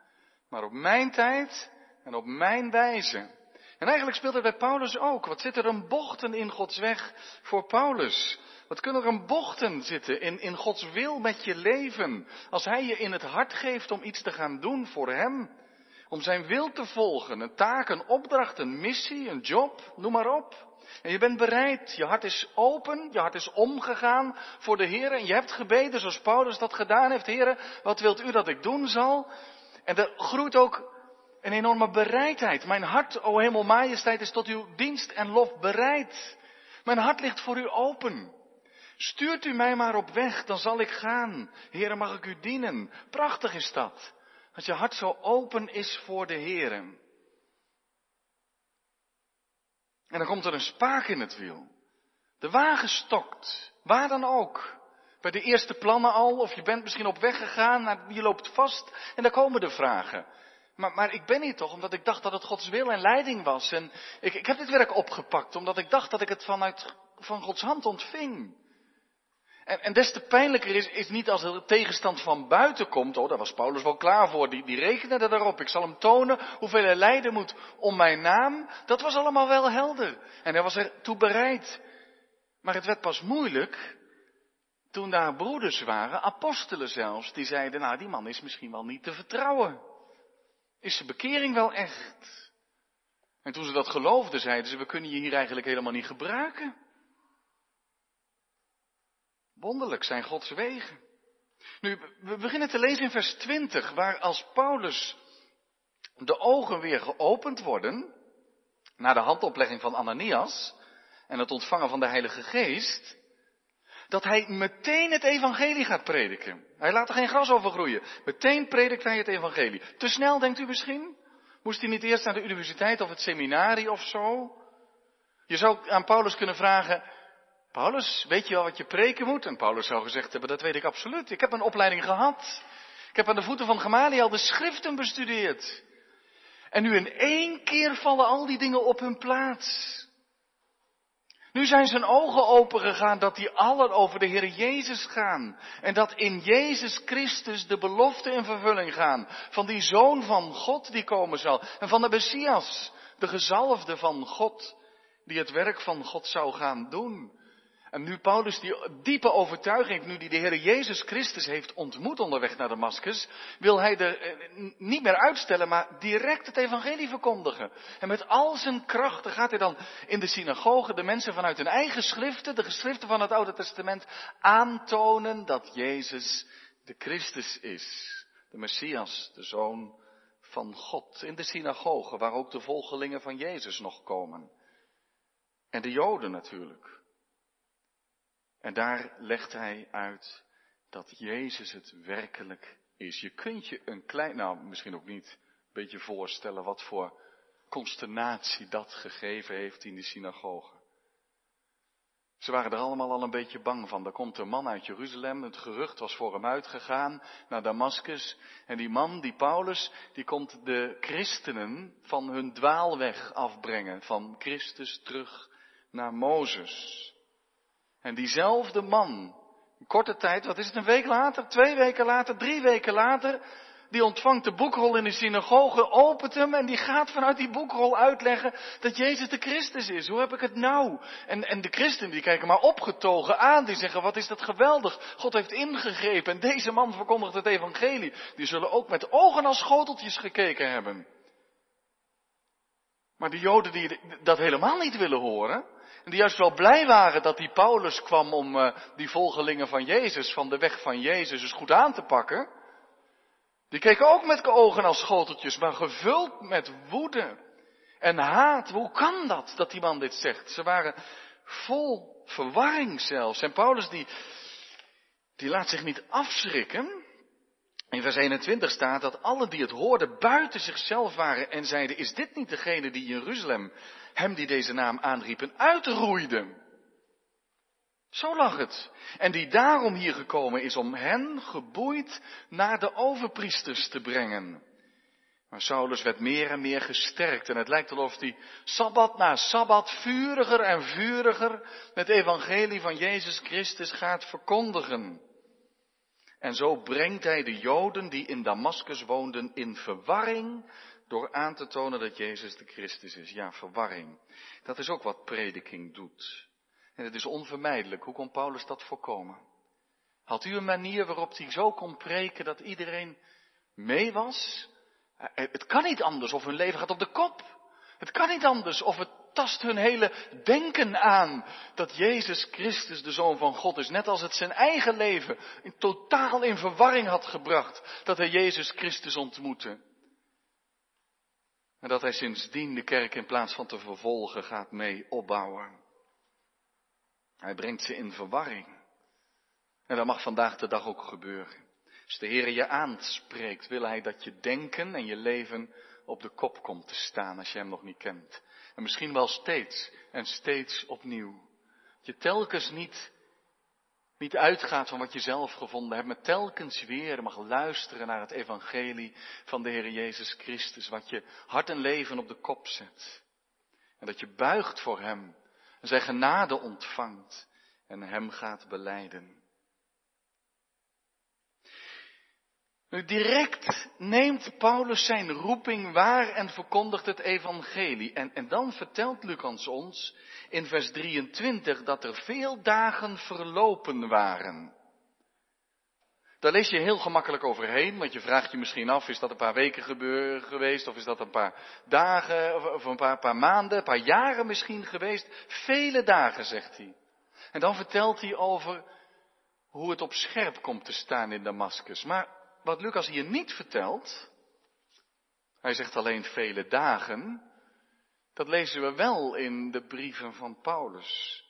Maar 0.49 0.63
op 0.63 0.71
mijn 0.71 1.11
tijd 1.11 1.71
en 2.03 2.13
op 2.13 2.25
mijn 2.25 2.71
wijze. 2.71 3.39
En 3.77 3.87
eigenlijk 3.87 4.17
speelt 4.17 4.33
het 4.33 4.43
bij 4.43 4.57
Paulus 4.57 4.97
ook. 4.97 5.25
Wat 5.25 5.41
zit 5.41 5.57
er 5.57 5.65
een 5.65 5.87
bochten 5.87 6.33
in 6.33 6.49
Gods 6.49 6.77
weg 6.77 7.13
voor 7.41 7.65
Paulus? 7.65 8.39
Wat 8.67 8.79
kunnen 8.79 9.01
er 9.01 9.07
een 9.07 9.25
bochten 9.25 9.81
zitten 9.81 10.21
in, 10.21 10.39
in 10.39 10.55
Gods 10.55 10.91
wil 10.91 11.19
met 11.19 11.43
je 11.43 11.55
leven? 11.55 12.27
Als 12.49 12.65
Hij 12.65 12.85
je 12.85 12.97
in 12.97 13.11
het 13.11 13.21
hart 13.21 13.53
geeft 13.53 13.91
om 13.91 14.03
iets 14.03 14.21
te 14.21 14.31
gaan 14.31 14.59
doen 14.59 14.87
voor 14.87 15.11
Hem. 15.13 15.49
Om 16.09 16.21
Zijn 16.21 16.45
wil 16.45 16.71
te 16.71 16.85
volgen. 16.85 17.39
Een 17.39 17.55
taak, 17.55 17.89
een 17.89 18.07
opdracht, 18.07 18.59
een 18.59 18.79
missie, 18.79 19.29
een 19.29 19.39
job, 19.39 19.93
noem 19.95 20.11
maar 20.11 20.35
op. 20.35 20.70
En 21.01 21.11
je 21.11 21.17
bent 21.17 21.37
bereid, 21.37 21.95
je 21.95 22.05
hart 22.05 22.23
is 22.23 22.49
open, 22.55 23.09
je 23.11 23.19
hart 23.19 23.35
is 23.35 23.51
omgegaan 23.51 24.37
voor 24.59 24.77
de 24.77 24.85
Heer. 24.85 25.11
En 25.11 25.25
je 25.25 25.33
hebt 25.33 25.51
gebeden 25.51 25.99
zoals 25.99 26.21
Paulus 26.21 26.57
dat 26.57 26.73
gedaan 26.73 27.11
heeft. 27.11 27.25
Heer, 27.25 27.57
wat 27.83 27.99
wilt 27.99 28.21
u 28.21 28.31
dat 28.31 28.47
ik 28.47 28.63
doen 28.63 28.87
zal? 28.87 29.31
En 29.83 29.95
er 29.95 30.13
groeit 30.17 30.55
ook 30.55 30.91
een 31.41 31.53
enorme 31.53 31.89
bereidheid. 31.89 32.65
Mijn 32.65 32.83
hart, 32.83 33.23
o 33.23 33.39
hemel 33.39 33.63
majesteit, 33.63 34.21
is 34.21 34.31
tot 34.31 34.47
uw 34.47 34.75
dienst 34.75 35.11
en 35.11 35.29
lof 35.29 35.59
bereid. 35.59 36.37
Mijn 36.83 36.97
hart 36.97 37.19
ligt 37.19 37.41
voor 37.41 37.57
u 37.57 37.69
open. 37.69 38.31
Stuurt 38.97 39.45
u 39.45 39.53
mij 39.53 39.75
maar 39.75 39.95
op 39.95 40.09
weg, 40.09 40.45
dan 40.45 40.57
zal 40.57 40.79
ik 40.79 40.89
gaan. 40.89 41.49
Heren, 41.69 41.97
mag 41.97 42.15
ik 42.15 42.25
u 42.25 42.39
dienen. 42.39 42.91
Prachtig 43.09 43.53
is 43.53 43.71
dat. 43.71 44.13
Als 44.53 44.65
je 44.65 44.73
hart 44.73 44.93
zo 44.93 45.17
open 45.21 45.67
is 45.67 46.01
voor 46.05 46.27
de 46.27 46.33
Heren. 46.33 47.00
En 50.11 50.17
dan 50.17 50.27
komt 50.27 50.45
er 50.45 50.53
een 50.53 50.59
spaak 50.59 51.07
in 51.07 51.19
het 51.19 51.37
wiel. 51.37 51.67
De 52.39 52.49
wagen 52.49 52.89
stokt. 52.89 53.71
Waar 53.83 54.07
dan 54.07 54.23
ook. 54.23 54.79
Bij 55.21 55.31
de 55.31 55.41
eerste 55.41 55.73
plannen 55.73 56.13
al, 56.13 56.37
of 56.37 56.53
je 56.53 56.61
bent 56.61 56.83
misschien 56.83 57.05
op 57.05 57.17
weg 57.17 57.37
gegaan, 57.37 58.05
je 58.07 58.21
loopt 58.21 58.47
vast 58.47 58.91
en 59.15 59.23
dan 59.23 59.31
komen 59.31 59.61
de 59.61 59.69
vragen. 59.69 60.25
Maar, 60.75 60.91
maar 60.91 61.13
ik 61.13 61.25
ben 61.25 61.41
hier 61.41 61.55
toch 61.55 61.73
omdat 61.73 61.93
ik 61.93 62.05
dacht 62.05 62.23
dat 62.23 62.31
het 62.31 62.43
Gods 62.43 62.69
wil 62.69 62.91
en 62.91 63.01
leiding 63.01 63.43
was. 63.43 63.71
En 63.71 63.91
ik, 64.21 64.33
ik 64.33 64.45
heb 64.45 64.57
dit 64.57 64.69
werk 64.69 64.95
opgepakt 64.95 65.55
omdat 65.55 65.77
ik 65.77 65.89
dacht 65.89 66.11
dat 66.11 66.21
ik 66.21 66.29
het 66.29 66.45
vanuit 66.45 66.95
van 67.17 67.41
Gods 67.41 67.61
hand 67.61 67.85
ontving. 67.85 68.55
En, 69.63 69.81
en 69.81 69.93
des 69.93 70.11
te 70.11 70.19
pijnlijker 70.19 70.75
is, 70.75 70.87
is 70.87 71.09
niet 71.09 71.29
als 71.29 71.43
er 71.43 71.65
tegenstand 71.65 72.21
van 72.21 72.47
buiten 72.47 72.89
komt. 72.89 73.17
Oh, 73.17 73.29
daar 73.29 73.37
was 73.37 73.53
Paulus 73.53 73.83
wel 73.83 73.97
klaar 73.97 74.29
voor. 74.29 74.49
Die, 74.49 74.65
die 74.65 74.79
rekende 74.79 75.31
erop. 75.31 75.61
Ik 75.61 75.69
zal 75.69 75.81
hem 75.81 75.99
tonen 75.99 76.39
hoeveel 76.59 76.83
hij 76.83 76.95
lijden 76.95 77.33
moet 77.33 77.55
om 77.77 77.95
mijn 77.95 78.21
naam. 78.21 78.69
Dat 78.85 79.01
was 79.01 79.15
allemaal 79.15 79.47
wel 79.47 79.71
helder. 79.71 80.17
En 80.43 80.53
hij 80.53 80.63
was 80.63 80.75
er 80.75 81.01
toe 81.01 81.17
bereid. 81.17 81.81
Maar 82.61 82.73
het 82.73 82.85
werd 82.85 83.01
pas 83.01 83.21
moeilijk 83.21 83.99
toen 84.91 85.09
daar 85.09 85.35
broeders 85.35 85.81
waren, 85.81 86.21
apostelen 86.21 86.87
zelfs, 86.87 87.33
die 87.33 87.45
zeiden, 87.45 87.79
nou 87.79 87.97
die 87.97 88.07
man 88.07 88.27
is 88.27 88.41
misschien 88.41 88.71
wel 88.71 88.85
niet 88.85 89.03
te 89.03 89.13
vertrouwen. 89.13 89.81
Is 90.79 90.97
de 90.97 91.05
bekering 91.05 91.53
wel 91.53 91.73
echt? 91.73 92.51
En 93.43 93.51
toen 93.51 93.63
ze 93.63 93.71
dat 93.71 93.87
geloofden, 93.87 94.39
zeiden 94.39 94.71
ze, 94.71 94.77
we 94.77 94.85
kunnen 94.85 95.09
je 95.09 95.19
hier 95.19 95.33
eigenlijk 95.33 95.65
helemaal 95.65 95.91
niet 95.91 96.05
gebruiken. 96.05 96.75
Wonderlijk 99.61 100.03
zijn 100.03 100.23
Gods 100.23 100.49
wegen. 100.49 100.99
Nu, 101.81 101.99
we 102.21 102.37
beginnen 102.37 102.69
te 102.69 102.79
lezen 102.79 103.03
in 103.03 103.11
vers 103.11 103.33
20, 103.33 103.91
waar 103.91 104.19
als 104.19 104.45
Paulus 104.53 105.17
de 106.17 106.39
ogen 106.39 106.79
weer 106.79 106.99
geopend 106.99 107.59
worden, 107.59 108.13
na 108.97 109.13
de 109.13 109.19
handoplegging 109.19 109.81
van 109.81 109.95
Ananias 109.95 110.75
en 111.27 111.39
het 111.39 111.51
ontvangen 111.51 111.89
van 111.89 111.99
de 111.99 112.07
Heilige 112.07 112.43
Geest, 112.43 113.17
dat 114.07 114.23
hij 114.23 114.45
meteen 114.47 115.11
het 115.11 115.23
evangelie 115.23 115.85
gaat 115.85 116.03
prediken. 116.03 116.65
Hij 116.77 116.91
laat 116.91 117.09
er 117.09 117.15
geen 117.15 117.27
gras 117.27 117.51
over 117.51 117.71
groeien. 117.71 118.01
Meteen 118.25 118.67
predikt 118.67 119.03
hij 119.03 119.17
het 119.17 119.27
evangelie. 119.27 119.81
Te 119.97 120.07
snel, 120.07 120.39
denkt 120.39 120.59
u 120.59 120.65
misschien? 120.65 121.17
Moest 121.63 121.81
hij 121.81 121.89
niet 121.89 122.03
eerst 122.03 122.25
naar 122.25 122.33
de 122.33 122.43
universiteit 122.43 123.01
of 123.01 123.09
het 123.09 123.19
seminarie 123.19 123.91
of 123.91 124.01
zo? 124.01 124.55
Je 125.45 125.57
zou 125.57 125.89
aan 125.89 126.03
Paulus 126.03 126.35
kunnen 126.35 126.55
vragen, 126.55 127.03
Paulus, 127.71 128.25
weet 128.29 128.47
je 128.47 128.53
wel 128.53 128.63
wat 128.63 128.77
je 128.77 128.83
preken 128.83 129.25
moet? 129.25 129.45
En 129.45 129.57
Paulus 129.57 129.87
zou 129.87 130.03
gezegd 130.03 130.31
hebben, 130.31 130.49
dat 130.49 130.61
weet 130.61 130.75
ik 130.75 130.83
absoluut. 130.83 131.31
Ik 131.31 131.39
heb 131.39 131.51
een 131.51 131.61
opleiding 131.61 132.03
gehad. 132.03 132.63
Ik 133.09 133.15
heb 133.15 133.29
aan 133.29 133.35
de 133.35 133.41
voeten 133.41 133.65
van 133.65 133.79
Gamaliel 133.79 134.29
de 134.29 134.37
schriften 134.37 134.95
bestudeerd. 134.95 135.83
En 136.69 136.83
nu 136.83 136.95
in 136.95 137.13
één 137.13 137.63
keer 137.63 137.95
vallen 137.95 138.25
al 138.25 138.45
die 138.45 138.57
dingen 138.57 138.85
op 138.85 138.99
hun 138.99 139.17
plaats. 139.17 139.99
Nu 141.51 141.65
zijn 141.65 141.85
zijn 141.87 142.03
ogen 142.03 142.47
opengegaan 142.47 143.19
dat 143.19 143.35
die 143.35 143.49
allen 143.49 143.91
over 143.91 144.19
de 144.19 144.25
Heer 144.25 144.47
Jezus 144.47 145.05
gaan. 145.05 145.59
En 145.81 145.93
dat 145.93 146.13
in 146.15 146.39
Jezus 146.39 147.01
Christus 147.05 147.67
de 147.67 147.77
belofte 147.77 148.31
in 148.31 148.43
vervulling 148.43 148.93
gaan. 148.93 149.27
Van 149.49 149.65
die 149.65 149.81
Zoon 149.81 150.23
van 150.23 150.53
God 150.53 150.91
die 150.91 151.03
komen 151.03 151.39
zal. 151.39 151.61
En 151.79 151.87
van 151.87 152.01
de 152.01 152.09
Messias, 152.09 152.91
de 153.17 153.27
gezalfde 153.27 153.97
van 153.97 154.25
God, 154.25 154.75
die 155.25 155.37
het 155.37 155.51
werk 155.51 155.81
van 155.81 156.03
God 156.03 156.27
zou 156.27 156.53
gaan 156.53 156.89
doen. 156.89 157.39
En 157.91 158.03
nu 158.03 158.17
Paulus 158.17 158.59
die 158.59 158.75
diepe 159.03 159.31
overtuiging 159.31 159.89
heeft, 159.89 160.05
nu 160.05 160.17
die 160.17 160.29
de 160.29 160.35
Heer 160.37 160.55
Jezus 160.55 161.01
Christus 161.01 161.45
heeft 161.45 161.73
ontmoet 161.73 162.19
onderweg 162.19 162.57
naar 162.57 162.67
Damascus, 162.67 163.27
wil 163.59 163.79
hij 163.79 163.97
er 163.97 164.21
eh, 164.21 164.71
niet 164.77 165.03
meer 165.03 165.15
uitstellen, 165.15 165.67
maar 165.67 165.99
direct 165.99 166.45
het 166.45 166.57
evangelie 166.57 167.07
verkondigen. 167.07 167.71
En 167.99 168.07
met 168.07 168.27
al 168.27 168.55
zijn 168.55 168.85
krachten 168.85 169.31
gaat 169.31 169.49
hij 169.49 169.59
dan 169.59 169.77
in 170.07 170.19
de 170.19 170.27
synagoge 170.27 170.93
de 170.93 171.03
mensen 171.03 171.33
vanuit 171.33 171.57
hun 171.57 171.67
eigen 171.67 172.03
schriften, 172.03 172.55
de 172.55 172.63
geschriften 172.63 173.07
van 173.07 173.21
het 173.21 173.31
Oude 173.31 173.53
Testament, 173.53 174.05
aantonen 174.39 175.45
dat 175.45 175.71
Jezus 175.73 176.45
de 176.85 176.95
Christus 176.97 177.59
is. 177.59 178.09
De 178.49 178.57
Messias, 178.57 179.31
de 179.35 179.43
Zoon 179.43 179.95
van 180.41 180.73
God. 180.73 181.23
In 181.23 181.35
de 181.35 181.43
synagoge, 181.43 182.17
waar 182.17 182.33
ook 182.33 182.51
de 182.51 182.59
volgelingen 182.59 183.21
van 183.21 183.37
Jezus 183.37 183.79
nog 183.79 184.03
komen. 184.03 184.51
En 185.69 185.81
de 185.81 185.91
Joden 185.91 186.31
natuurlijk. 186.31 187.00
En 188.61 188.73
daar 188.73 189.15
legt 189.19 189.51
hij 189.51 189.87
uit 189.91 190.43
dat 190.89 191.17
Jezus 191.17 191.71
het 191.71 191.93
werkelijk 192.05 192.77
is. 192.97 193.21
Je 193.21 193.29
kunt 193.29 193.67
je 193.67 193.81
een 193.85 194.05
klein, 194.05 194.35
nou 194.35 194.63
misschien 194.63 194.95
ook 194.95 195.05
niet, 195.05 195.25
een 195.27 195.69
beetje 195.73 195.99
voorstellen 195.99 196.63
wat 196.63 196.83
voor 196.83 197.19
consternatie 197.69 198.67
dat 198.67 198.93
gegeven 198.93 199.55
heeft 199.55 199.83
in 199.83 199.95
de 199.95 200.03
synagoge. 200.03 200.79
Ze 202.37 202.51
waren 202.51 202.71
er 202.71 202.77
allemaal 202.77 203.11
al 203.11 203.23
een 203.23 203.29
beetje 203.29 203.59
bang 203.59 203.89
van. 203.89 204.05
Er 204.05 204.11
komt 204.11 204.37
een 204.37 204.47
man 204.47 204.67
uit 204.67 204.85
Jeruzalem, 204.85 205.43
het 205.43 205.57
gerucht 205.57 205.99
was 205.99 206.15
voor 206.15 206.33
hem 206.33 206.45
uitgegaan 206.45 207.21
naar 207.49 207.61
Damascus. 207.61 208.37
En 208.65 208.77
die 208.77 208.89
man, 208.89 209.21
die 209.21 209.33
Paulus, 209.33 209.91
die 210.13 210.23
komt 210.23 210.65
de 210.65 210.97
christenen 210.99 211.95
van 212.01 212.29
hun 212.29 212.53
dwaalweg 212.53 213.33
afbrengen, 213.33 214.01
van 214.01 214.35
Christus 214.39 215.01
terug 215.03 215.49
naar 215.91 216.13
Mozes. 216.13 217.10
En 218.01 218.15
diezelfde 218.15 218.81
man, 218.81 219.35
een 219.79 219.87
korte 219.87 220.15
tijd, 220.15 220.45
wat 220.45 220.57
is 220.57 220.65
het, 220.65 220.75
een 220.75 220.83
week 220.83 221.05
later, 221.05 221.47
twee 221.47 221.75
weken 221.75 222.05
later, 222.05 222.37
drie 222.37 222.61
weken 222.61 222.93
later, 222.93 223.41
die 223.91 224.03
ontvangt 224.03 224.43
de 224.43 224.53
boekrol 224.53 224.95
in 224.95 225.03
de 225.03 225.11
synagoge, 225.11 225.91
opent 225.91 226.33
hem 226.33 226.53
en 226.53 226.65
die 226.65 226.77
gaat 226.77 227.11
vanuit 227.11 227.37
die 227.37 227.49
boekrol 227.49 227.97
uitleggen 227.97 228.53
dat 228.79 228.97
Jezus 228.97 229.29
de 229.29 229.37
Christus 229.37 229.89
is. 229.89 230.07
Hoe 230.07 230.19
heb 230.19 230.33
ik 230.33 230.39
het 230.39 230.55
nou? 230.55 230.99
En, 231.27 231.43
en 231.43 231.61
de 231.61 231.67
christenen 231.71 232.11
die 232.11 232.21
kijken 232.21 232.47
maar 232.47 232.59
opgetogen 232.59 233.39
aan, 233.39 233.65
die 233.65 233.75
zeggen 233.75 234.01
wat 234.01 234.15
is 234.15 234.27
dat 234.27 234.41
geweldig. 234.41 235.15
God 235.17 235.33
heeft 235.33 235.51
ingegrepen 235.51 236.33
en 236.33 236.39
deze 236.39 236.71
man 236.71 236.93
verkondigt 236.93 237.33
het 237.33 237.45
evangelie. 237.45 238.13
Die 238.35 238.45
zullen 238.45 238.71
ook 238.71 238.89
met 238.89 239.11
ogen 239.11 239.45
als 239.45 239.57
schoteltjes 239.57 240.17
gekeken 240.17 240.71
hebben. 240.71 241.07
Maar 243.17 243.29
de 243.29 243.39
Joden 243.39 243.71
die 243.71 243.99
dat 244.23 244.37
helemaal 244.37 244.77
niet 244.77 244.97
willen 244.97 245.19
horen, 245.19 245.65
en 246.03 246.11
die 246.11 246.19
juist 246.19 246.37
wel 246.37 246.53
blij 246.53 246.85
waren 246.85 247.21
dat 247.21 247.37
die 247.37 247.51
Paulus 247.51 248.03
kwam 248.03 248.33
om 248.33 248.55
uh, 248.55 248.75
die 248.95 249.09
volgelingen 249.09 249.67
van 249.67 249.85
Jezus, 249.85 250.33
van 250.33 250.49
de 250.49 250.57
weg 250.57 250.81
van 250.81 250.99
Jezus, 250.99 251.41
eens 251.41 251.51
goed 251.51 251.71
aan 251.71 251.93
te 251.93 252.01
pakken. 252.01 252.49
Die 253.69 253.79
keken 253.79 254.09
ook 254.09 254.25
met 254.25 254.47
ogen 254.47 254.83
als 254.83 254.99
schoteltjes, 254.99 255.57
maar 255.57 255.73
gevuld 255.73 256.41
met 256.41 256.71
woede 256.89 257.37
en 257.99 258.17
haat. 258.17 258.69
Hoe 258.69 258.91
kan 258.91 259.27
dat, 259.27 259.53
dat 259.55 259.71
die 259.71 259.81
man 259.81 259.99
dit 259.99 260.13
zegt? 260.13 260.51
Ze 260.51 260.63
waren 260.63 260.93
vol 261.43 262.23
verwarring 262.25 263.01
zelfs. 263.01 263.41
En 263.41 263.51
Paulus 263.51 263.89
die, 263.89 264.07
die 265.35 265.49
laat 265.49 265.69
zich 265.69 265.83
niet 265.83 266.03
afschrikken. 266.09 267.00
In 267.91 268.01
vers 268.01 268.15
21 268.15 268.71
staat 268.71 269.01
dat 269.01 269.23
alle 269.23 269.47
die 269.47 269.61
het 269.61 269.71
hoorden 269.71 270.19
buiten 270.19 270.59
zichzelf 270.59 271.15
waren 271.15 271.51
en 271.51 271.65
zeiden, 271.65 271.97
is 271.97 272.13
dit 272.13 272.35
niet 272.35 272.49
degene 272.49 272.91
die 272.91 273.01
in 273.01 273.07
Jeruzalem 273.07 273.71
hem 274.13 274.33
die 274.33 274.47
deze 274.47 274.73
naam 274.73 274.99
aanriepen 274.99 275.51
uitroeide? 275.57 276.59
Zo 278.09 278.35
lag 278.35 278.57
het. 278.57 278.91
En 279.17 279.31
die 279.31 279.47
daarom 279.47 279.93
hier 279.93 280.13
gekomen 280.13 280.61
is 280.63 280.75
om 280.75 280.93
hen 280.93 281.41
geboeid 281.41 282.21
naar 282.49 282.79
de 282.79 282.95
overpriesters 282.95 283.89
te 283.89 284.01
brengen. 284.01 284.63
Maar 285.49 285.61
Saulus 285.61 286.01
werd 286.01 286.19
meer 286.19 286.49
en 286.49 286.61
meer 286.61 286.81
gesterkt 286.81 287.49
en 287.49 287.57
het 287.57 287.67
lijkt 287.67 287.91
alsof 287.91 288.19
hij 288.19 288.37
sabbat 288.63 289.17
na 289.17 289.35
sabbat 289.35 289.91
vuriger 290.01 290.59
en 290.59 290.83
vuriger 290.83 291.69
het 291.93 292.09
evangelie 292.09 292.81
van 292.81 292.95
Jezus 292.95 293.39
Christus 293.39 293.91
gaat 293.91 294.25
verkondigen. 294.25 295.21
En 296.41 296.53
zo 296.53 296.75
brengt 296.75 297.23
hij 297.23 297.43
de 297.43 297.57
Joden 297.57 298.09
die 298.09 298.25
in 298.25 298.43
Damaskus 298.43 299.03
woonden 299.03 299.51
in 299.53 299.75
verwarring 299.75 300.71
door 301.07 301.33
aan 301.33 301.55
te 301.55 301.67
tonen 301.67 301.99
dat 301.99 302.17
Jezus 302.17 302.57
de 302.57 302.65
Christus 302.65 303.15
is. 303.15 303.31
Ja, 303.31 303.51
verwarring. 303.51 304.19
Dat 304.63 304.77
is 304.77 304.89
ook 304.89 305.03
wat 305.03 305.25
prediking 305.25 305.93
doet. 305.93 306.47
En 306.95 307.03
het 307.03 307.15
is 307.15 307.25
onvermijdelijk. 307.25 308.03
Hoe 308.03 308.13
kon 308.13 308.31
Paulus 308.31 308.65
dat 308.65 308.83
voorkomen? 308.83 309.37
Had 310.23 310.45
u 310.45 310.55
een 310.55 310.65
manier 310.65 311.05
waarop 311.05 311.37
hij 311.37 311.51
zo 311.51 311.71
kon 311.71 311.97
preken 311.97 312.45
dat 312.45 312.59
iedereen 312.59 313.17
mee 313.75 314.11
was? 314.11 314.69
Eh, 315.17 315.27
het 315.35 315.65
kan 315.65 315.83
niet 315.83 316.01
anders 316.01 316.33
of 316.33 316.43
hun 316.43 316.55
leven 316.55 316.79
gaat 316.79 316.89
op 316.89 316.99
de 316.99 317.11
kop. 317.11 317.43
Het 317.97 318.11
kan 318.11 318.29
niet 318.29 318.45
anders 318.45 318.81
of 318.81 318.97
het 318.97 319.20
tast 319.33 319.61
hun 319.61 319.77
hele 319.77 320.11
denken 320.43 321.01
aan 321.01 321.45
dat 321.75 321.95
Jezus 321.95 322.47
Christus 322.51 323.03
de 323.03 323.11
Zoon 323.11 323.37
van 323.37 323.55
God 323.55 323.77
is. 323.77 323.89
Net 323.89 324.07
als 324.07 324.21
het 324.21 324.33
zijn 324.33 324.51
eigen 324.51 324.97
leven 324.97 325.37
in 325.63 325.77
totaal 325.77 326.41
in 326.43 326.57
verwarring 326.57 327.07
had 327.07 327.25
gebracht 327.25 328.01
dat 328.03 328.17
hij 328.17 328.29
Jezus 328.29 328.71
Christus 328.71 329.15
ontmoette. 329.15 329.89
En 331.79 331.89
dat 331.89 332.01
hij 332.01 332.11
sindsdien 332.11 332.75
de 332.75 332.83
kerk 332.83 333.15
in 333.15 333.25
plaats 333.25 333.53
van 333.53 333.67
te 333.67 333.79
vervolgen 333.79 334.43
gaat 334.43 334.71
mee 334.71 335.05
opbouwen. 335.09 335.79
Hij 337.37 337.55
brengt 337.55 337.83
ze 337.83 337.95
in 337.95 338.11
verwarring. 338.11 338.79
En 339.87 339.95
dat 339.95 340.05
mag 340.05 340.21
vandaag 340.21 340.57
de 340.57 340.67
dag 340.67 340.85
ook 340.85 341.01
gebeuren. 341.01 341.69
Als 342.05 342.19
de 342.19 342.27
Heer 342.27 342.49
je 342.49 342.67
aanspreekt, 342.67 343.67
wil 343.67 343.81
hij 343.81 344.01
dat 344.01 344.23
je 344.23 344.39
denken 344.39 344.95
en 344.95 345.05
je 345.05 345.15
leven 345.15 345.73
op 346.05 346.21
de 346.21 346.29
kop 346.29 346.61
komt 346.61 346.87
te 346.87 346.95
staan 346.95 347.37
als 347.37 347.51
je 347.51 347.57
hem 347.57 347.69
nog 347.69 347.83
niet 347.83 347.97
kent. 347.97 348.41
En 348.75 348.83
misschien 348.83 349.13
wel 349.13 349.27
steeds 349.27 349.91
en 350.11 350.25
steeds 350.25 350.85
opnieuw. 350.85 351.49
Dat 351.97 352.05
je 352.05 352.17
telkens 352.17 352.69
niet, 352.69 353.11
niet 354.17 354.37
uitgaat 354.37 354.89
van 354.89 354.99
wat 354.99 355.13
je 355.13 355.19
zelf 355.19 355.53
gevonden 355.53 355.95
hebt, 355.95 356.07
maar 356.07 356.21
telkens 356.21 356.85
weer 356.85 357.23
mag 357.23 357.37
luisteren 357.37 358.07
naar 358.07 358.19
het 358.19 358.31
evangelie 358.31 359.15
van 359.45 359.63
de 359.63 359.69
Heer 359.69 359.89
Jezus 359.89 360.33
Christus. 360.33 360.89
Wat 360.89 361.09
je 361.09 361.23
hart 361.47 361.69
en 361.69 361.77
leven 361.77 362.19
op 362.19 362.27
de 362.27 362.39
kop 362.39 362.67
zet. 362.67 363.23
En 363.99 364.05
dat 364.05 364.19
je 364.19 364.35
buigt 364.35 364.81
voor 364.81 364.99
hem 364.99 365.35
en 365.81 365.87
zijn 365.87 366.01
genade 366.01 366.59
ontvangt 366.59 367.49
en 367.87 368.01
hem 368.01 368.29
gaat 368.29 368.67
beleiden. 368.69 369.40
Nu 372.91 373.05
direct 373.05 373.89
neemt 373.97 374.57
Paulus 374.57 375.05
zijn 375.05 375.31
roeping 375.31 375.93
waar 375.93 376.29
en 376.29 376.49
verkondigt 376.49 377.05
het 377.05 377.19
evangelie. 377.19 378.13
En, 378.13 378.33
en 378.33 378.47
dan 378.47 378.71
vertelt 378.71 379.23
Lucas 379.23 379.67
ons 379.67 380.15
in 380.49 380.65
vers 380.65 380.91
23 380.91 381.83
dat 381.83 382.03
er 382.03 382.13
veel 382.13 382.61
dagen 382.61 383.17
verlopen 383.17 384.07
waren. 384.07 384.73
Daar 386.39 386.51
lees 386.51 386.69
je 386.69 386.79
heel 386.79 386.97
gemakkelijk 386.97 387.43
overheen, 387.43 387.97
want 387.97 388.13
je 388.13 388.19
vraagt 388.19 388.51
je 388.51 388.57
misschien 388.57 388.89
af, 388.89 389.07
is 389.07 389.19
dat 389.19 389.29
een 389.29 389.35
paar 389.35 389.53
weken 389.53 389.83
gebeuren 389.83 390.41
geweest, 390.41 390.87
of 390.87 390.95
is 390.95 391.03
dat 391.03 391.19
een 391.19 391.29
paar 391.29 391.53
dagen, 391.85 392.73
of 392.73 392.85
een 392.85 392.95
paar, 392.95 393.35
maanden, 393.35 393.77
een 393.77 393.83
paar 393.83 393.97
jaren 393.97 394.47
misschien 394.47 394.85
geweest? 394.85 395.45
Vele 395.47 396.03
dagen, 396.03 396.45
zegt 396.45 396.77
hij. 396.77 396.95
En 397.51 397.59
dan 397.59 397.75
vertelt 397.75 398.21
hij 398.21 398.35
over 398.35 398.83
hoe 399.69 399.89
het 399.89 400.01
op 400.01 400.13
scherp 400.13 400.61
komt 400.61 400.85
te 400.85 400.93
staan 400.93 401.31
in 401.31 401.43
Damascus. 401.43 402.03
Maar 402.03 402.39
wat 402.63 402.81
Lucas 402.81 403.07
hier 403.07 403.23
niet 403.23 403.53
vertelt, 403.53 404.29
hij 405.61 405.73
zegt 405.73 405.95
alleen 405.95 406.23
vele 406.23 406.67
dagen, 406.67 407.51
dat 408.33 408.47
lezen 408.47 408.81
we 408.81 408.95
wel 408.95 409.35
in 409.35 409.71
de 409.71 409.81
brieven 409.87 410.33
van 410.33 410.61
Paulus. 410.61 411.43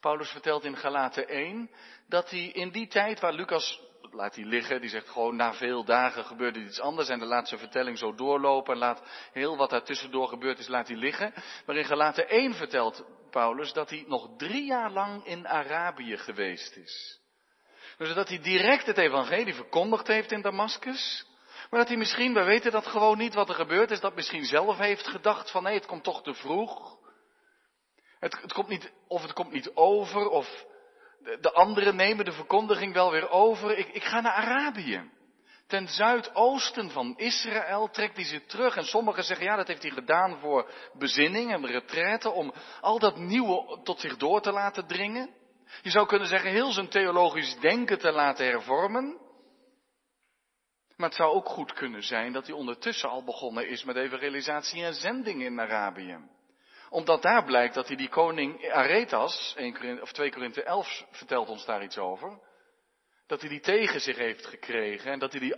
Paulus 0.00 0.30
vertelt 0.30 0.64
in 0.64 0.76
Galaten 0.76 1.28
1 1.28 1.70
dat 2.08 2.30
hij 2.30 2.46
in 2.46 2.70
die 2.70 2.86
tijd 2.86 3.20
waar 3.20 3.32
Lucas, 3.32 3.80
laat 4.00 4.34
hij 4.34 4.44
liggen, 4.44 4.80
die 4.80 4.90
zegt 4.90 5.08
gewoon 5.08 5.36
na 5.36 5.54
veel 5.54 5.84
dagen 5.84 6.24
gebeurde 6.24 6.60
iets 6.60 6.80
anders 6.80 7.08
en 7.08 7.18
dan 7.18 7.28
laat 7.28 7.48
zijn 7.48 7.60
vertelling 7.60 7.98
zo 7.98 8.14
doorlopen 8.14 8.72
en 8.72 8.78
laat 8.78 9.02
heel 9.32 9.56
wat 9.56 9.70
daar 9.70 9.84
tussendoor 9.84 10.28
gebeurd 10.28 10.58
is, 10.58 10.68
laat 10.68 10.88
hij 10.88 10.96
liggen. 10.96 11.34
Maar 11.66 11.76
in 11.76 11.84
Galaten 11.84 12.28
1 12.28 12.54
vertelt 12.54 13.04
Paulus 13.30 13.72
dat 13.72 13.90
hij 13.90 14.04
nog 14.06 14.36
drie 14.36 14.64
jaar 14.64 14.90
lang 14.90 15.24
in 15.24 15.48
Arabië 15.48 16.16
geweest 16.16 16.76
is. 16.76 17.20
Dus 17.98 18.14
dat 18.14 18.28
hij 18.28 18.38
direct 18.38 18.86
het 18.86 18.98
evangelie 18.98 19.54
verkondigd 19.54 20.06
heeft 20.06 20.32
in 20.32 20.42
Damascus. 20.42 21.26
Maar 21.70 21.80
dat 21.80 21.88
hij 21.88 21.98
misschien, 21.98 22.34
we 22.34 22.42
weten 22.42 22.72
dat 22.72 22.86
gewoon 22.86 23.18
niet 23.18 23.34
wat 23.34 23.48
er 23.48 23.54
gebeurd 23.54 23.90
is, 23.90 24.00
dat 24.00 24.14
misschien 24.14 24.44
zelf 24.44 24.78
heeft 24.78 25.08
gedacht 25.08 25.50
van 25.50 25.62
nee, 25.62 25.74
het 25.74 25.86
komt 25.86 26.04
toch 26.04 26.22
te 26.22 26.34
vroeg. 26.34 26.96
Het, 28.18 28.40
het 28.40 28.52
komt 28.52 28.68
niet, 28.68 28.92
of 29.08 29.22
het 29.22 29.32
komt 29.32 29.52
niet 29.52 29.70
over, 29.74 30.28
of 30.28 30.64
de, 31.18 31.38
de 31.40 31.52
anderen 31.52 31.96
nemen 31.96 32.24
de 32.24 32.32
verkondiging 32.32 32.92
wel 32.92 33.10
weer 33.10 33.30
over. 33.30 33.78
Ik, 33.78 33.88
ik 33.88 34.04
ga 34.04 34.20
naar 34.20 34.32
Arabië. 34.32 35.10
Ten 35.66 35.88
zuidoosten 35.88 36.90
van 36.90 37.14
Israël 37.16 37.90
trekt 37.90 38.16
hij 38.16 38.24
zich 38.24 38.46
terug. 38.46 38.76
En 38.76 38.84
sommigen 38.84 39.24
zeggen, 39.24 39.46
ja, 39.46 39.56
dat 39.56 39.66
heeft 39.66 39.82
hij 39.82 39.90
gedaan 39.90 40.38
voor 40.40 40.70
bezinning 40.92 41.52
en 41.52 41.66
retraite, 41.66 42.30
om 42.30 42.52
al 42.80 42.98
dat 42.98 43.16
nieuwe 43.16 43.80
tot 43.82 44.00
zich 44.00 44.16
door 44.16 44.40
te 44.40 44.52
laten 44.52 44.86
dringen. 44.86 45.34
Je 45.82 45.90
zou 45.90 46.06
kunnen 46.06 46.28
zeggen, 46.28 46.50
heel 46.50 46.72
zijn 46.72 46.88
theologisch 46.88 47.56
denken 47.60 47.98
te 47.98 48.12
laten 48.12 48.46
hervormen. 48.46 49.24
Maar 50.96 51.08
het 51.08 51.18
zou 51.18 51.34
ook 51.34 51.48
goed 51.48 51.72
kunnen 51.72 52.02
zijn 52.02 52.32
dat 52.32 52.46
hij 52.46 52.54
ondertussen 52.54 53.08
al 53.08 53.24
begonnen 53.24 53.68
is 53.68 53.84
met 53.84 53.96
evangelisatie 53.96 54.84
en 54.84 54.94
zending 54.94 55.42
in 55.42 55.60
Arabië. 55.60 56.18
Omdat 56.90 57.22
daar 57.22 57.44
blijkt 57.44 57.74
dat 57.74 57.86
hij 57.86 57.96
die 57.96 58.08
koning 58.08 58.70
Aretas, 58.70 59.54
1 59.56 60.02
of 60.02 60.12
2 60.12 60.30
Korinthe 60.30 60.62
11 60.62 61.04
vertelt 61.10 61.48
ons 61.48 61.64
daar 61.64 61.82
iets 61.82 61.98
over, 61.98 62.38
dat 63.26 63.40
hij 63.40 63.48
die 63.50 63.60
tegen 63.60 64.00
zich 64.00 64.16
heeft 64.16 64.46
gekregen 64.46 65.12
en 65.12 65.18
dat 65.18 65.32
hij, 65.32 65.40
die, 65.40 65.54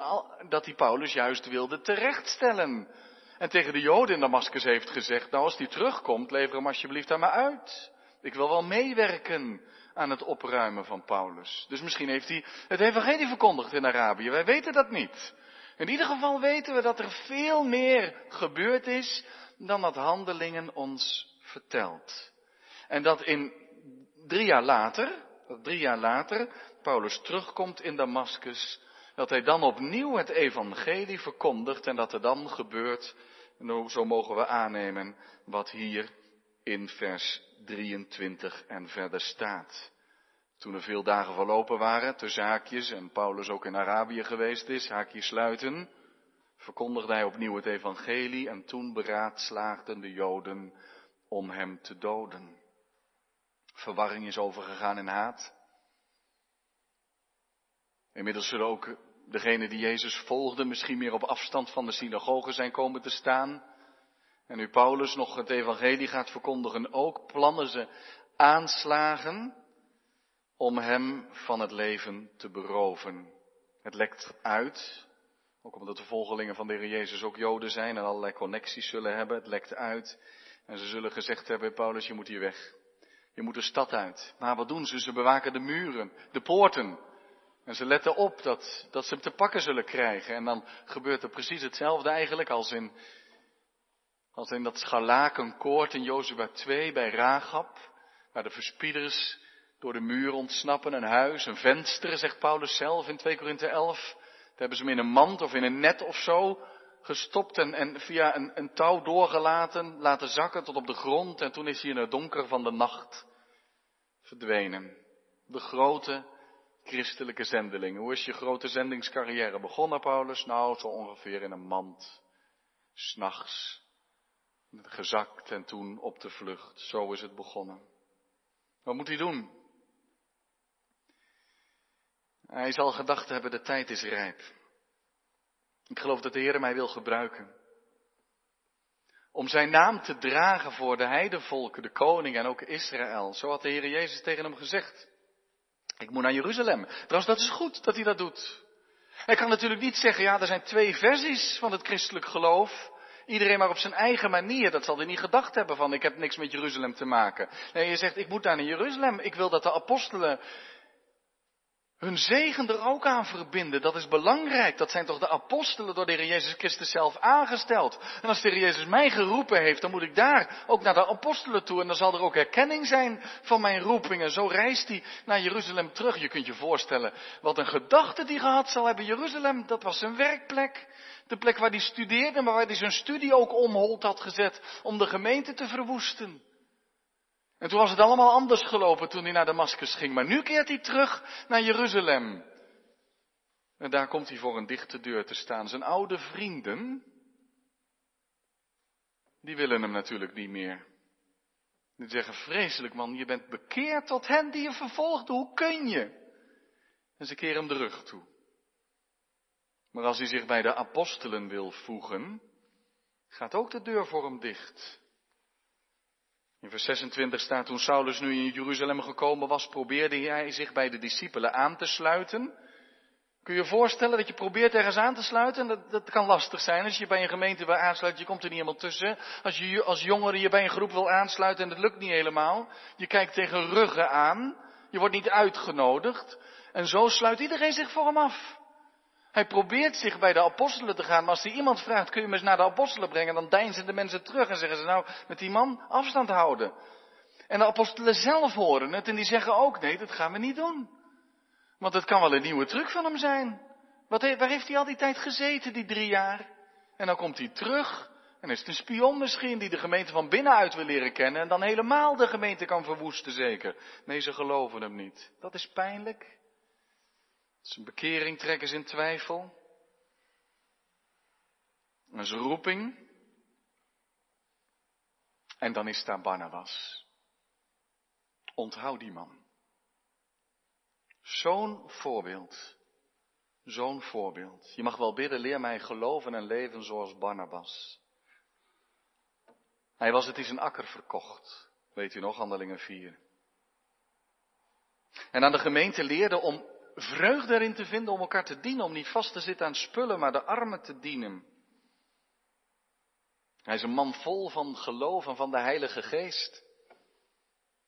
dat 0.48 0.76
Paulus 0.76 1.12
juist 1.12 1.48
wilde 1.48 1.80
terechtstellen. 1.80 2.88
En 3.38 3.48
tegen 3.48 3.72
de 3.72 3.80
Joden 3.80 4.14
in 4.14 4.20
Damascus 4.20 4.64
heeft 4.64 4.90
gezegd, 4.90 5.30
nou 5.30 5.44
als 5.44 5.56
die 5.56 5.68
terugkomt, 5.68 6.30
lever 6.30 6.56
hem 6.56 6.66
alsjeblieft 6.66 7.10
aan 7.10 7.20
me 7.20 7.30
uit. 7.30 7.92
Ik 8.22 8.34
wil 8.34 8.48
wel 8.48 8.62
meewerken 8.62 9.60
aan 9.98 10.10
het 10.10 10.22
opruimen 10.22 10.84
van 10.84 11.04
Paulus. 11.04 11.66
Dus 11.68 11.80
misschien 11.80 12.08
heeft 12.08 12.28
hij 12.28 12.44
het 12.68 12.80
evangelie 12.80 13.26
verkondigd 13.26 13.72
in 13.72 13.86
Arabië. 13.86 14.30
Wij 14.30 14.44
weten 14.44 14.72
dat 14.72 14.90
niet. 14.90 15.34
In 15.76 15.88
ieder 15.88 16.06
geval 16.06 16.40
weten 16.40 16.74
we 16.74 16.82
dat 16.82 16.98
er 16.98 17.10
veel 17.10 17.64
meer 17.64 18.14
gebeurd 18.28 18.86
is 18.86 19.24
dan 19.56 19.80
dat 19.80 19.94
handelingen 19.94 20.74
ons 20.74 21.34
vertelt. 21.40 22.32
En 22.88 23.02
dat 23.02 23.22
in 23.22 23.52
drie 24.26 24.46
jaar 24.46 24.62
later, 24.62 25.12
drie 25.62 25.78
jaar 25.78 25.98
later, 25.98 26.48
Paulus 26.82 27.20
terugkomt 27.22 27.80
in 27.80 27.96
Damascus, 27.96 28.80
dat 29.14 29.30
hij 29.30 29.42
dan 29.42 29.62
opnieuw 29.62 30.16
het 30.16 30.28
evangelie 30.28 31.20
verkondigt 31.20 31.86
en 31.86 31.96
dat 31.96 32.12
er 32.12 32.20
dan 32.20 32.50
gebeurt, 32.50 33.14
zo 33.86 34.04
mogen 34.04 34.36
we 34.36 34.46
aannemen, 34.46 35.16
wat 35.44 35.70
hier 35.70 36.10
in 36.68 36.88
vers 36.88 37.42
23 37.64 38.64
en 38.66 38.88
verder 38.88 39.20
staat. 39.20 39.92
Toen 40.58 40.74
er 40.74 40.82
veel 40.82 41.02
dagen 41.02 41.34
verlopen 41.34 41.78
waren, 41.78 42.16
tussen 42.16 42.44
haakjes, 42.44 42.90
en 42.90 43.10
Paulus 43.10 43.48
ook 43.48 43.64
in 43.64 43.76
Arabië 43.76 44.24
geweest 44.24 44.68
is, 44.68 44.88
haakjes 44.88 45.26
sluiten, 45.26 45.88
verkondigde 46.56 47.12
hij 47.12 47.24
opnieuw 47.24 47.54
het 47.54 47.66
evangelie 47.66 48.48
en 48.48 48.64
toen 48.64 48.92
beraadslaagden 48.92 50.00
de 50.00 50.12
Joden 50.12 50.72
om 51.28 51.50
hem 51.50 51.80
te 51.82 51.98
doden. 51.98 52.56
Verwarring 53.74 54.26
is 54.26 54.38
overgegaan 54.38 54.98
in 54.98 55.06
haat. 55.06 55.54
Inmiddels 58.12 58.48
zullen 58.48 58.66
ook 58.66 58.96
degenen 59.26 59.68
die 59.68 59.78
Jezus 59.78 60.16
volgden 60.16 60.68
misschien 60.68 60.98
meer 60.98 61.12
op 61.12 61.22
afstand 61.22 61.72
van 61.72 61.86
de 61.86 61.92
synagoge 61.92 62.52
zijn 62.52 62.72
komen 62.72 63.02
te 63.02 63.10
staan. 63.10 63.76
En 64.48 64.56
nu 64.56 64.68
Paulus 64.68 65.14
nog 65.14 65.34
het 65.34 65.50
evangelie 65.50 66.06
gaat 66.06 66.30
verkondigen, 66.30 66.92
ook 66.92 67.26
plannen 67.26 67.66
ze 67.66 67.88
aanslagen 68.36 69.54
om 70.56 70.78
hem 70.78 71.28
van 71.30 71.60
het 71.60 71.70
leven 71.70 72.30
te 72.36 72.50
beroven. 72.50 73.32
Het 73.82 73.94
lekt 73.94 74.34
uit, 74.42 75.06
ook 75.62 75.76
omdat 75.76 75.96
de 75.96 76.04
volgelingen 76.04 76.54
van 76.54 76.66
de 76.66 76.74
Heer 76.74 76.88
Jezus 76.88 77.22
ook 77.22 77.36
Joden 77.36 77.70
zijn 77.70 77.96
en 77.96 78.04
allerlei 78.04 78.32
connecties 78.32 78.88
zullen 78.88 79.16
hebben. 79.16 79.36
Het 79.36 79.46
lekt 79.46 79.74
uit 79.74 80.18
en 80.66 80.78
ze 80.78 80.86
zullen 80.86 81.12
gezegd 81.12 81.48
hebben, 81.48 81.74
Paulus, 81.74 82.06
je 82.06 82.14
moet 82.14 82.28
hier 82.28 82.40
weg. 82.40 82.74
Je 83.34 83.42
moet 83.42 83.54
de 83.54 83.62
stad 83.62 83.92
uit. 83.92 84.34
Maar 84.38 84.56
wat 84.56 84.68
doen 84.68 84.86
ze? 84.86 85.00
Ze 85.00 85.12
bewaken 85.12 85.52
de 85.52 85.58
muren, 85.58 86.12
de 86.32 86.40
poorten. 86.40 86.98
En 87.64 87.74
ze 87.74 87.86
letten 87.86 88.16
op 88.16 88.42
dat, 88.42 88.88
dat 88.90 89.04
ze 89.04 89.14
hem 89.14 89.22
te 89.22 89.30
pakken 89.30 89.60
zullen 89.60 89.84
krijgen. 89.84 90.34
En 90.34 90.44
dan 90.44 90.64
gebeurt 90.84 91.22
er 91.22 91.28
precies 91.28 91.62
hetzelfde 91.62 92.10
eigenlijk 92.10 92.50
als 92.50 92.72
in 92.72 92.92
als 94.38 94.50
in 94.50 94.62
dat 94.62 94.78
scharlakenkoord 94.78 95.94
in 95.94 96.02
Jozua 96.02 96.48
2 96.48 96.92
bij 96.92 97.10
Ragab, 97.10 97.78
waar 98.32 98.42
de 98.42 98.50
verspieders 98.50 99.38
door 99.78 99.92
de 99.92 100.00
muur 100.00 100.32
ontsnappen, 100.32 100.92
een 100.92 101.02
huis, 101.02 101.46
een 101.46 101.56
venster, 101.56 102.18
zegt 102.18 102.38
Paulus 102.38 102.76
zelf 102.76 103.08
in 103.08 103.16
2 103.16 103.36
Korinthe 103.36 103.66
11. 103.66 103.96
Daar 103.96 104.56
hebben 104.56 104.76
ze 104.76 104.84
hem 104.84 104.92
in 104.92 104.98
een 104.98 105.10
mand 105.10 105.42
of 105.42 105.54
in 105.54 105.62
een 105.62 105.80
net 105.80 106.02
of 106.02 106.16
zo 106.16 106.60
gestopt 107.02 107.58
en, 107.58 107.74
en 107.74 108.00
via 108.00 108.36
een, 108.36 108.50
een, 108.54 108.74
touw 108.74 109.02
doorgelaten, 109.02 109.98
laten 109.98 110.28
zakken 110.28 110.64
tot 110.64 110.76
op 110.76 110.86
de 110.86 110.94
grond 110.94 111.40
en 111.40 111.52
toen 111.52 111.68
is 111.68 111.82
hij 111.82 111.90
in 111.90 111.96
het 111.96 112.10
donker 112.10 112.46
van 112.46 112.62
de 112.62 112.72
nacht 112.72 113.26
verdwenen. 114.22 114.96
De 115.46 115.60
grote 115.60 116.24
christelijke 116.84 117.44
zendeling. 117.44 117.98
Hoe 117.98 118.12
is 118.12 118.24
je 118.24 118.32
grote 118.32 118.68
zendingscarrière 118.68 119.60
begonnen, 119.60 120.00
Paulus? 120.00 120.44
Nou, 120.44 120.78
zo 120.78 120.88
ongeveer 120.88 121.42
in 121.42 121.52
een 121.52 121.66
mand. 121.66 122.22
S'nachts 122.94 123.86
gezakt 124.72 125.50
en 125.50 125.64
toen 125.64 125.98
op 125.98 126.20
de 126.20 126.30
vlucht. 126.30 126.80
Zo 126.80 127.12
is 127.12 127.20
het 127.20 127.34
begonnen. 127.34 127.80
Wat 128.82 128.94
moet 128.94 129.08
hij 129.08 129.16
doen? 129.16 129.56
Hij 132.46 132.72
zal 132.72 132.92
gedacht 132.92 133.28
hebben, 133.28 133.50
de 133.50 133.60
tijd 133.60 133.90
is 133.90 134.02
rijp. 134.02 134.40
Ik 135.86 135.98
geloof 135.98 136.20
dat 136.20 136.32
de 136.32 136.40
Heer 136.40 136.60
mij 136.60 136.74
wil 136.74 136.88
gebruiken. 136.88 137.56
Om 139.32 139.48
zijn 139.48 139.70
naam 139.70 140.02
te 140.02 140.18
dragen 140.18 140.72
voor 140.72 140.96
de 140.96 141.06
heidevolken, 141.06 141.82
de 141.82 141.92
koning 141.92 142.36
en 142.36 142.46
ook 142.46 142.62
Israël. 142.62 143.34
Zo 143.34 143.48
had 143.48 143.62
de 143.62 143.68
Heer 143.68 143.88
Jezus 143.88 144.22
tegen 144.22 144.44
hem 144.44 144.56
gezegd. 144.56 145.08
Ik 145.98 146.10
moet 146.10 146.22
naar 146.22 146.32
Jeruzalem. 146.32 146.84
Trouwens, 146.84 147.26
dat 147.26 147.38
is 147.38 147.50
goed 147.50 147.84
dat 147.84 147.94
hij 147.94 148.04
dat 148.04 148.18
doet. 148.18 148.64
Hij 149.10 149.36
kan 149.36 149.48
natuurlijk 149.48 149.80
niet 149.80 149.96
zeggen, 149.96 150.24
ja, 150.24 150.40
er 150.40 150.46
zijn 150.46 150.62
twee 150.62 150.94
versies 150.94 151.58
van 151.58 151.72
het 151.72 151.86
christelijk 151.86 152.26
geloof. 152.26 152.90
Iedereen 153.28 153.58
maar 153.58 153.68
op 153.68 153.76
zijn 153.76 153.92
eigen 153.92 154.30
manier. 154.30 154.70
Dat 154.70 154.84
zal 154.84 154.96
hij 154.96 155.06
niet 155.06 155.18
gedacht 155.18 155.54
hebben 155.54 155.76
van 155.76 155.92
ik 155.92 156.02
heb 156.02 156.16
niks 156.16 156.36
met 156.36 156.52
Jeruzalem 156.52 156.94
te 156.94 157.04
maken. 157.04 157.48
Nee, 157.72 157.88
je 157.88 157.96
zegt 157.96 158.16
ik 158.16 158.28
moet 158.28 158.42
daar 158.42 158.56
naar 158.56 158.64
Jeruzalem. 158.64 159.18
Ik 159.20 159.34
wil 159.34 159.50
dat 159.50 159.62
de 159.62 159.72
apostelen 159.72 160.40
hun 161.98 162.18
zegen 162.18 162.68
er 162.68 162.86
ook 162.86 163.06
aan 163.06 163.26
verbinden. 163.26 163.80
Dat 163.80 163.96
is 163.96 164.08
belangrijk. 164.08 164.78
Dat 164.78 164.90
zijn 164.90 165.06
toch 165.06 165.18
de 165.18 165.28
apostelen 165.28 165.94
door 165.94 166.06
de 166.06 166.12
Heer 166.12 166.26
Jezus 166.26 166.54
Christus 166.58 166.90
zelf 166.90 167.18
aangesteld. 167.18 167.98
En 168.22 168.28
als 168.28 168.40
de 168.40 168.48
Heer 168.48 168.58
Jezus 168.58 168.84
mij 168.84 169.10
geroepen 169.10 169.62
heeft, 169.62 169.80
dan 169.80 169.90
moet 169.90 170.02
ik 170.02 170.14
daar 170.14 170.64
ook 170.66 170.82
naar 170.82 170.94
de 170.94 171.06
apostelen 171.06 171.64
toe. 171.64 171.80
En 171.80 171.86
dan 171.86 171.96
zal 171.96 172.14
er 172.14 172.20
ook 172.20 172.34
herkenning 172.34 172.86
zijn 172.86 173.22
van 173.42 173.60
mijn 173.60 173.80
roeping. 173.80 174.22
En 174.22 174.30
zo 174.30 174.46
reist 174.46 174.88
hij 174.88 175.02
naar 175.24 175.40
Jeruzalem 175.40 175.92
terug. 175.92 176.18
Je 176.18 176.28
kunt 176.28 176.46
je 176.46 176.54
voorstellen 176.54 177.12
wat 177.40 177.58
een 177.58 177.66
gedachte 177.66 178.24
die 178.24 178.38
gehad 178.38 178.70
zal 178.70 178.86
hebben. 178.86 179.04
Jeruzalem, 179.04 179.66
dat 179.66 179.82
was 179.82 179.98
zijn 179.98 180.16
werkplek. 180.16 180.86
De 181.26 181.36
plek 181.36 181.58
waar 181.58 181.70
hij 181.70 181.78
studeerde, 181.78 182.42
maar 182.42 182.54
waar 182.54 182.66
hij 182.66 182.74
zijn 182.74 182.92
studie 182.92 183.34
ook 183.34 183.54
omholt 183.54 184.02
had 184.02 184.20
gezet 184.20 184.60
om 184.82 184.98
de 184.98 185.06
gemeente 185.06 185.54
te 185.54 185.66
verwoesten. 185.66 186.42
En 187.58 187.68
toen 187.68 187.78
was 187.78 187.90
het 187.90 187.98
allemaal 187.98 188.30
anders 188.30 188.62
gelopen 188.62 189.08
toen 189.08 189.22
hij 189.22 189.32
naar 189.32 189.44
Damascus 189.44 189.94
ging. 189.94 190.14
Maar 190.14 190.26
nu 190.26 190.42
keert 190.42 190.68
hij 190.68 190.78
terug 190.78 191.44
naar 191.48 191.62
Jeruzalem. 191.62 192.44
En 193.78 193.90
daar 193.90 194.08
komt 194.08 194.28
hij 194.28 194.38
voor 194.38 194.56
een 194.56 194.66
dichte 194.66 195.00
deur 195.00 195.24
te 195.24 195.34
staan. 195.34 195.68
Zijn 195.68 195.82
oude 195.82 196.18
vrienden, 196.18 197.04
die 199.40 199.56
willen 199.56 199.82
hem 199.82 199.90
natuurlijk 199.90 200.34
niet 200.34 200.50
meer. 200.50 200.86
Die 201.96 202.08
zeggen, 202.08 202.34
vreselijk 202.34 202.94
man, 202.94 203.14
je 203.14 203.24
bent 203.24 203.48
bekeerd 203.48 204.06
tot 204.06 204.26
hen 204.26 204.50
die 204.50 204.62
je 204.62 204.72
vervolgde. 204.72 205.32
Hoe 205.32 205.54
kun 205.54 205.88
je? 205.88 206.26
En 207.16 207.26
ze 207.26 207.34
keren 207.34 207.56
hem 207.56 207.68
de 207.68 207.76
rug 207.76 208.02
toe. 208.02 208.22
Maar 209.92 210.04
als 210.04 210.18
hij 210.18 210.26
zich 210.26 210.46
bij 210.46 210.62
de 210.62 210.74
apostelen 210.74 211.48
wil 211.48 211.70
voegen, 211.70 212.42
gaat 213.28 213.54
ook 213.54 213.70
de 213.70 213.82
deur 213.82 214.06
voor 214.06 214.24
hem 214.24 214.40
dicht. 214.40 215.00
In 216.60 216.70
vers 216.70 216.84
26 216.84 217.40
staat, 217.40 217.66
toen 217.66 217.78
Saulus 217.78 218.20
nu 218.20 218.32
in 218.32 218.52
Jeruzalem 218.52 219.02
gekomen 219.02 219.48
was, 219.48 219.68
probeerde 219.68 220.16
hij 220.16 220.50
zich 220.50 220.72
bij 220.72 220.88
de 220.88 220.98
discipelen 220.98 221.52
aan 221.52 221.76
te 221.76 221.86
sluiten. 221.86 222.54
Kun 223.42 223.54
je 223.54 223.62
je 223.62 223.68
voorstellen 223.68 224.16
dat 224.16 224.26
je 224.26 224.34
probeert 224.34 224.74
ergens 224.74 224.96
aan 224.96 225.14
te 225.14 225.22
sluiten? 225.22 225.66
Dat, 225.66 225.90
dat 225.90 226.10
kan 226.10 226.26
lastig 226.26 226.60
zijn 226.60 226.84
als 226.84 226.98
je 226.98 227.06
bij 227.06 227.22
een 227.22 227.28
gemeente 227.28 227.64
wil 227.64 227.74
aansluiten, 227.74 228.22
je 228.22 228.28
komt 228.28 228.42
er 228.42 228.48
niet 228.48 228.58
helemaal 228.58 228.80
tussen. 228.80 229.18
Als 229.42 229.58
je 229.58 229.82
als 229.82 230.02
jongere 230.02 230.38
je 230.38 230.48
bij 230.48 230.62
een 230.62 230.70
groep 230.70 230.92
wil 230.92 231.10
aansluiten 231.10 231.64
en 231.64 231.70
dat 231.70 231.78
lukt 231.78 231.98
niet 231.98 232.10
helemaal. 232.10 232.68
Je 232.96 233.06
kijkt 233.06 233.34
tegen 233.34 233.68
ruggen 233.68 234.10
aan, 234.10 234.56
je 234.90 234.98
wordt 234.98 235.14
niet 235.14 235.30
uitgenodigd. 235.30 236.38
En 236.72 236.86
zo 236.86 237.08
sluit 237.08 237.40
iedereen 237.40 237.72
zich 237.72 237.90
voor 237.90 238.06
hem 238.06 238.16
af. 238.16 238.58
Hij 239.38 239.46
probeert 239.46 239.96
zich 239.96 240.18
bij 240.18 240.32
de 240.32 240.42
apostelen 240.42 240.96
te 240.96 241.02
gaan, 241.02 241.20
maar 241.24 241.34
als 241.34 241.42
hij 241.42 241.52
iemand 241.52 241.80
vraagt, 241.80 242.10
kun 242.10 242.22
je 242.22 242.28
me 242.28 242.34
eens 242.34 242.42
naar 242.42 242.56
de 242.56 242.62
apostelen 242.62 243.08
brengen, 243.08 243.34
dan 243.34 243.48
deinzen 243.48 243.86
de 243.86 243.92
mensen 243.92 244.22
terug 244.22 244.48
en 244.48 244.56
zeggen 244.56 244.78
ze 244.78 244.84
nou, 244.84 245.06
met 245.28 245.38
die 245.38 245.50
man 245.50 245.80
afstand 245.88 246.28
houden. 246.28 246.72
En 247.46 247.58
de 247.58 247.64
apostelen 247.64 248.14
zelf 248.14 248.54
horen 248.54 248.92
het 248.92 249.08
en 249.08 249.14
die 249.14 249.24
zeggen 249.24 249.56
ook, 249.56 249.80
nee, 249.80 249.98
dat 249.98 250.10
gaan 250.10 250.32
we 250.32 250.38
niet 250.38 250.56
doen. 250.56 250.90
Want 251.78 251.94
het 251.94 252.04
kan 252.04 252.20
wel 252.20 252.34
een 252.34 252.42
nieuwe 252.42 252.64
truc 252.64 252.90
van 252.90 253.04
hem 253.04 253.16
zijn. 253.16 253.60
Wat, 254.08 254.22
waar 254.22 254.48
heeft 254.48 254.68
hij 254.68 254.78
al 254.78 254.84
die 254.84 254.96
tijd 254.96 255.18
gezeten, 255.18 255.72
die 255.72 255.84
drie 255.84 256.08
jaar? 256.08 256.46
En 256.96 257.06
dan 257.06 257.16
komt 257.16 257.38
hij 257.38 257.48
terug. 257.48 258.10
En 258.40 258.50
is 258.50 258.58
het 258.58 258.68
een 258.68 258.74
spion 258.74 259.18
misschien 259.18 259.58
die 259.58 259.68
de 259.68 259.78
gemeente 259.78 260.12
van 260.12 260.28
binnenuit 260.28 260.74
wil 260.74 260.84
leren 260.84 261.12
kennen. 261.12 261.42
En 261.42 261.48
dan 261.48 261.62
helemaal 261.62 262.16
de 262.16 262.26
gemeente 262.26 262.64
kan 262.64 262.84
verwoesten 262.84 263.32
zeker. 263.32 263.76
Nee, 264.04 264.20
ze 264.20 264.32
geloven 264.32 264.82
hem 264.82 264.94
niet. 264.94 265.30
Dat 265.40 265.54
is 265.54 265.68
pijnlijk. 265.68 266.37
Zijn 267.68 267.84
bekering 267.84 268.38
trekken 268.38 268.68
ze 268.68 268.74
in 268.74 268.84
twijfel. 268.84 269.54
En 272.12 272.26
zijn 272.26 272.40
roeping. 272.40 273.08
En 275.58 275.72
dan 275.72 275.88
is 275.88 276.04
daar 276.04 276.20
Barnabas. 276.20 277.04
Onthoud 278.54 279.00
die 279.00 279.12
man. 279.12 279.44
Zo'n 281.22 281.90
voorbeeld. 281.90 282.76
Zo'n 283.64 284.02
voorbeeld. 284.02 284.74
Je 284.74 284.82
mag 284.82 284.96
wel 284.96 285.12
bidden, 285.12 285.40
leer 285.40 285.60
mij 285.60 285.80
geloven 285.80 286.34
en 286.34 286.46
leven 286.46 286.82
zoals 286.82 287.18
Barnabas. 287.18 288.00
Hij 289.96 290.12
was 290.12 290.26
het 290.26 290.38
in 290.38 290.44
zijn 290.44 290.58
akker 290.58 290.86
verkocht. 290.86 291.70
Weet 291.94 292.14
u 292.14 292.20
nog, 292.20 292.36
handelingen 292.36 292.78
4. 292.78 293.18
En 295.30 295.44
aan 295.44 295.52
de 295.52 295.58
gemeente 295.58 296.04
leerde 296.04 296.38
om 296.38 296.76
vreugde 297.00 297.54
erin 297.54 297.74
te 297.74 297.84
vinden 297.84 298.14
om 298.14 298.20
elkaar 298.20 298.44
te 298.44 298.60
dienen, 298.60 298.84
om 298.84 298.92
niet 298.92 299.08
vast 299.08 299.32
te 299.32 299.40
zitten 299.40 299.66
aan 299.66 299.74
spullen, 299.74 300.18
maar 300.18 300.32
de 300.32 300.42
armen 300.42 300.82
te 300.82 300.98
dienen. 300.98 301.44
Hij 303.62 303.74
is 303.74 303.82
een 303.82 303.90
man 303.90 304.14
vol 304.14 304.48
van 304.48 304.76
geloof 304.76 305.26
en 305.26 305.36
van 305.36 305.50
de 305.50 305.58
Heilige 305.58 306.02
Geest. 306.02 306.66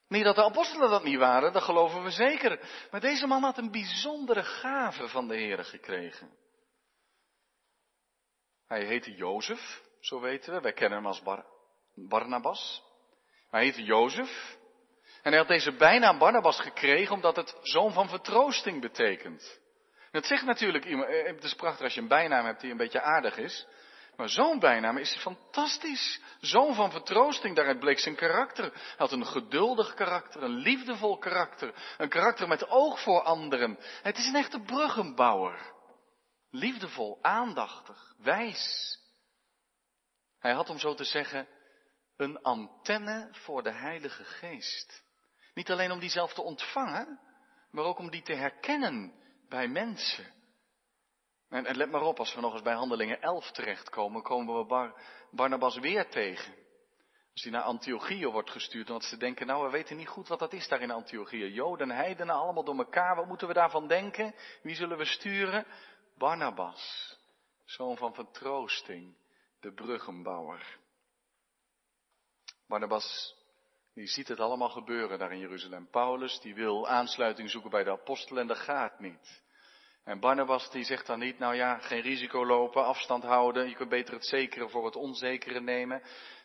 Niet 0.08 0.24
dat 0.24 0.34
de 0.34 0.44
apostelen 0.44 0.90
dat 0.90 1.04
niet 1.04 1.18
waren, 1.18 1.52
dat 1.52 1.62
geloven 1.62 2.02
we 2.02 2.10
zeker. 2.10 2.68
Maar 2.90 3.00
deze 3.00 3.26
man 3.26 3.42
had 3.42 3.58
een 3.58 3.70
bijzondere 3.70 4.42
gave 4.42 5.08
van 5.08 5.28
de 5.28 5.36
Heer 5.36 5.64
gekregen. 5.64 6.30
Hij 8.66 8.84
heette 8.84 9.14
Jozef, 9.14 9.82
zo 10.00 10.20
weten 10.20 10.54
we. 10.54 10.60
Wij 10.60 10.72
kennen 10.72 10.98
hem 10.98 11.06
als 11.06 11.22
Bar 11.22 11.46
Barnabas. 11.94 12.82
Hij 13.50 13.64
heette 13.64 13.82
Jozef. 13.82 14.58
En 15.22 15.30
hij 15.30 15.38
had 15.38 15.48
deze 15.48 15.72
bijnaam 15.72 16.18
Barnabas 16.18 16.60
gekregen 16.60 17.14
omdat 17.14 17.36
het 17.36 17.56
zoon 17.62 17.92
van 17.92 18.08
vertroosting 18.08 18.80
betekent. 18.80 19.60
Dat 20.10 20.26
zegt 20.26 20.44
natuurlijk 20.44 20.84
iemand, 20.84 21.08
eh, 21.08 21.26
het 21.26 21.44
is 21.44 21.54
prachtig 21.54 21.84
als 21.84 21.94
je 21.94 22.00
een 22.00 22.08
bijnaam 22.08 22.44
hebt 22.44 22.60
die 22.60 22.70
een 22.70 22.76
beetje 22.76 23.00
aardig 23.00 23.36
is. 23.36 23.66
Maar 24.16 24.28
zo'n 24.28 24.58
bijnaam 24.58 24.96
is 24.96 25.16
fantastisch. 25.16 26.20
Zoon 26.40 26.74
van 26.74 26.90
vertroosting, 26.90 27.56
daaruit 27.56 27.78
bleek 27.78 27.98
zijn 27.98 28.14
karakter. 28.14 28.64
Hij 28.64 28.94
had 28.96 29.12
een 29.12 29.26
geduldig 29.26 29.94
karakter, 29.94 30.42
een 30.42 30.56
liefdevol 30.56 31.18
karakter. 31.18 31.74
Een 31.98 32.08
karakter 32.08 32.48
met 32.48 32.68
oog 32.68 33.02
voor 33.02 33.22
anderen. 33.22 33.78
Het 34.02 34.18
is 34.18 34.26
een 34.26 34.36
echte 34.36 34.60
bruggenbouwer. 34.60 35.72
Liefdevol, 36.50 37.18
aandachtig, 37.22 38.14
wijs. 38.18 38.98
Hij 40.38 40.52
had 40.52 40.70
om 40.70 40.78
zo 40.78 40.94
te 40.94 41.04
zeggen 41.04 41.48
een 42.16 42.42
antenne 42.42 43.28
voor 43.32 43.62
de 43.62 43.72
Heilige 43.72 44.24
Geest. 44.24 45.02
Niet 45.54 45.70
alleen 45.70 45.92
om 45.92 45.98
die 45.98 46.10
zelf 46.10 46.34
te 46.34 46.42
ontvangen, 46.42 47.20
maar 47.70 47.84
ook 47.84 47.98
om 47.98 48.10
die 48.10 48.22
te 48.22 48.34
herkennen 48.34 49.12
bij 49.48 49.68
mensen. 49.68 50.32
En, 51.48 51.66
en, 51.66 51.76
let 51.76 51.90
maar 51.90 52.02
op, 52.02 52.18
als 52.18 52.34
we 52.34 52.40
nog 52.40 52.52
eens 52.52 52.62
bij 52.62 52.74
Handelingen 52.74 53.22
11 53.22 53.50
terechtkomen, 53.50 54.22
komen 54.22 54.58
we 54.58 54.64
Bar, 54.64 55.02
Barnabas 55.30 55.78
weer 55.78 56.08
tegen. 56.08 56.54
Als 57.32 57.42
hij 57.42 57.52
naar 57.52 57.62
Antiochië 57.62 58.26
wordt 58.26 58.50
gestuurd, 58.50 58.88
want 58.88 59.04
ze 59.04 59.16
denken, 59.16 59.46
nou, 59.46 59.64
we 59.64 59.70
weten 59.70 59.96
niet 59.96 60.08
goed 60.08 60.28
wat 60.28 60.38
dat 60.38 60.52
is 60.52 60.68
daar 60.68 60.80
in 60.80 60.90
Antiochië. 60.90 61.52
Joden, 61.52 61.90
heidenen, 61.90 62.34
allemaal 62.34 62.64
door 62.64 62.78
elkaar, 62.78 63.16
wat 63.16 63.26
moeten 63.26 63.48
we 63.48 63.54
daarvan 63.54 63.88
denken? 63.88 64.34
Wie 64.62 64.74
zullen 64.74 64.98
we 64.98 65.04
sturen? 65.04 65.66
Barnabas, 66.18 67.16
zoon 67.64 67.96
van 67.96 68.14
vertroosting, 68.14 69.16
de 69.60 69.72
bruggenbouwer. 69.72 70.78
Barnabas, 72.66 73.36
die 74.00 74.08
ziet 74.08 74.28
het 74.28 74.40
allemaal 74.40 74.68
gebeuren 74.68 75.18
daar 75.18 75.32
in 75.32 75.38
Jeruzalem. 75.38 75.88
Paulus, 75.90 76.40
die 76.40 76.54
wil 76.54 76.88
aansluiting 76.88 77.50
zoeken 77.50 77.70
bij 77.70 77.84
de 77.84 77.90
apostelen 77.90 78.42
en 78.42 78.48
dat 78.48 78.58
gaat 78.58 79.00
niet. 79.00 79.42
En 80.04 80.20
Barnabas 80.20 80.70
die 80.70 80.84
zegt 80.84 81.06
dan 81.06 81.18
niet, 81.18 81.38
nou 81.38 81.54
ja, 81.54 81.78
geen 81.78 82.00
risico 82.00 82.46
lopen, 82.46 82.84
afstand 82.84 83.22
houden, 83.22 83.68
je 83.68 83.74
kunt 83.74 83.88
beter 83.88 84.14
het 84.14 84.26
zekere 84.26 84.68
voor 84.68 84.84
het 84.84 84.96
onzekere 84.96 85.60
nemen. 85.60 86.02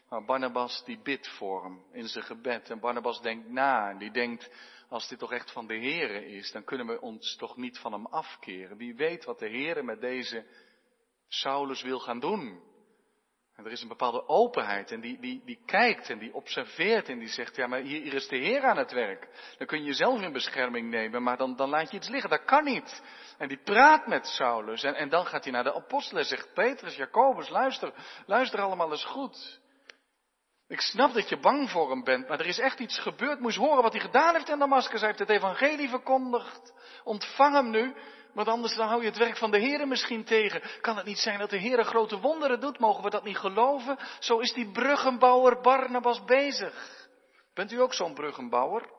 Maar 0.09 0.25
Barnabas 0.25 0.83
die 0.85 0.99
bidt 1.03 1.27
voor 1.27 1.63
hem 1.63 1.83
in 1.91 2.07
zijn 2.07 2.23
gebed. 2.23 2.69
En 2.69 2.79
Barnabas 2.79 3.21
denkt 3.21 3.49
na 3.49 3.89
en 3.89 3.97
die 3.97 4.11
denkt, 4.11 4.51
als 4.89 5.07
dit 5.07 5.19
toch 5.19 5.31
echt 5.31 5.51
van 5.51 5.67
de 5.67 5.79
Here 5.79 6.25
is, 6.25 6.51
dan 6.51 6.63
kunnen 6.63 6.87
we 6.87 7.01
ons 7.01 7.35
toch 7.35 7.57
niet 7.57 7.77
van 7.77 7.93
hem 7.93 8.05
afkeren. 8.05 8.77
Wie 8.77 8.95
weet 8.95 9.25
wat 9.25 9.39
de 9.39 9.49
Here 9.49 9.83
met 9.83 10.01
deze 10.01 10.45
Saulus 11.27 11.81
wil 11.81 11.99
gaan 11.99 12.19
doen. 12.19 12.61
En 13.55 13.65
er 13.65 13.71
is 13.71 13.81
een 13.81 13.87
bepaalde 13.87 14.27
openheid 14.27 14.91
en 14.91 14.99
die, 14.99 15.19
die, 15.19 15.41
die 15.45 15.59
kijkt 15.65 16.09
en 16.09 16.19
die 16.19 16.33
observeert 16.33 17.09
en 17.09 17.19
die 17.19 17.27
zegt, 17.27 17.55
ja 17.55 17.67
maar 17.67 17.79
hier, 17.79 18.01
hier 18.01 18.13
is 18.13 18.27
de 18.27 18.37
Heer 18.37 18.63
aan 18.63 18.77
het 18.77 18.91
werk. 18.91 19.27
Dan 19.57 19.67
kun 19.67 19.79
je 19.79 19.85
jezelf 19.85 20.21
in 20.21 20.31
bescherming 20.31 20.89
nemen, 20.89 21.23
maar 21.23 21.37
dan, 21.37 21.55
dan 21.55 21.69
laat 21.69 21.91
je 21.91 21.97
iets 21.97 22.07
liggen. 22.07 22.29
Dat 22.29 22.45
kan 22.45 22.63
niet. 22.63 23.03
En 23.37 23.47
die 23.47 23.61
praat 23.63 24.07
met 24.07 24.27
Saulus 24.27 24.83
en, 24.83 24.95
en 24.95 25.09
dan 25.09 25.25
gaat 25.25 25.43
hij 25.43 25.53
naar 25.53 25.63
de 25.63 25.73
apostelen 25.73 26.21
en 26.21 26.27
zegt, 26.27 26.53
Petrus, 26.53 26.95
Jacobus, 26.95 27.49
luister, 27.49 27.93
luister 28.25 28.61
allemaal 28.61 28.91
eens 28.91 29.05
goed. 29.05 29.59
Ik 30.67 30.81
snap 30.81 31.13
dat 31.13 31.29
je 31.29 31.39
bang 31.39 31.69
voor 31.69 31.89
hem 31.89 32.03
bent, 32.03 32.27
maar 32.27 32.39
er 32.39 32.45
is 32.45 32.59
echt 32.59 32.79
iets 32.79 32.99
gebeurd. 32.99 33.39
Moest 33.39 33.57
horen 33.57 33.83
wat 33.83 33.91
hij 33.91 34.01
gedaan 34.01 34.33
heeft 34.33 34.49
in 34.49 34.59
Damascus. 34.59 34.99
Hij 34.99 35.09
heeft 35.09 35.19
het 35.19 35.29
evangelie 35.29 35.89
verkondigd. 35.89 36.73
Ontvang 37.03 37.53
hem 37.53 37.69
nu. 37.69 37.95
Want 38.35 38.47
anders 38.47 38.75
dan 38.75 38.87
hou 38.87 39.01
je 39.01 39.07
het 39.07 39.17
werk 39.17 39.37
van 39.37 39.51
de 39.51 39.59
Heer 39.59 39.87
misschien 39.87 40.23
tegen. 40.23 40.61
Kan 40.81 40.97
het 40.97 41.05
niet 41.05 41.17
zijn 41.17 41.39
dat 41.39 41.49
de 41.49 41.57
Heer 41.57 41.83
grote 41.83 42.19
wonderen 42.19 42.59
doet? 42.59 42.79
Mogen 42.79 43.03
we 43.03 43.09
dat 43.09 43.23
niet 43.23 43.37
geloven? 43.37 43.97
Zo 44.19 44.39
is 44.39 44.53
die 44.53 44.71
bruggenbouwer 44.71 45.61
Barnabas 45.61 46.23
bezig. 46.23 47.07
Bent 47.53 47.71
u 47.71 47.81
ook 47.81 47.93
zo'n 47.93 48.13
bruggenbouwer? 48.13 48.89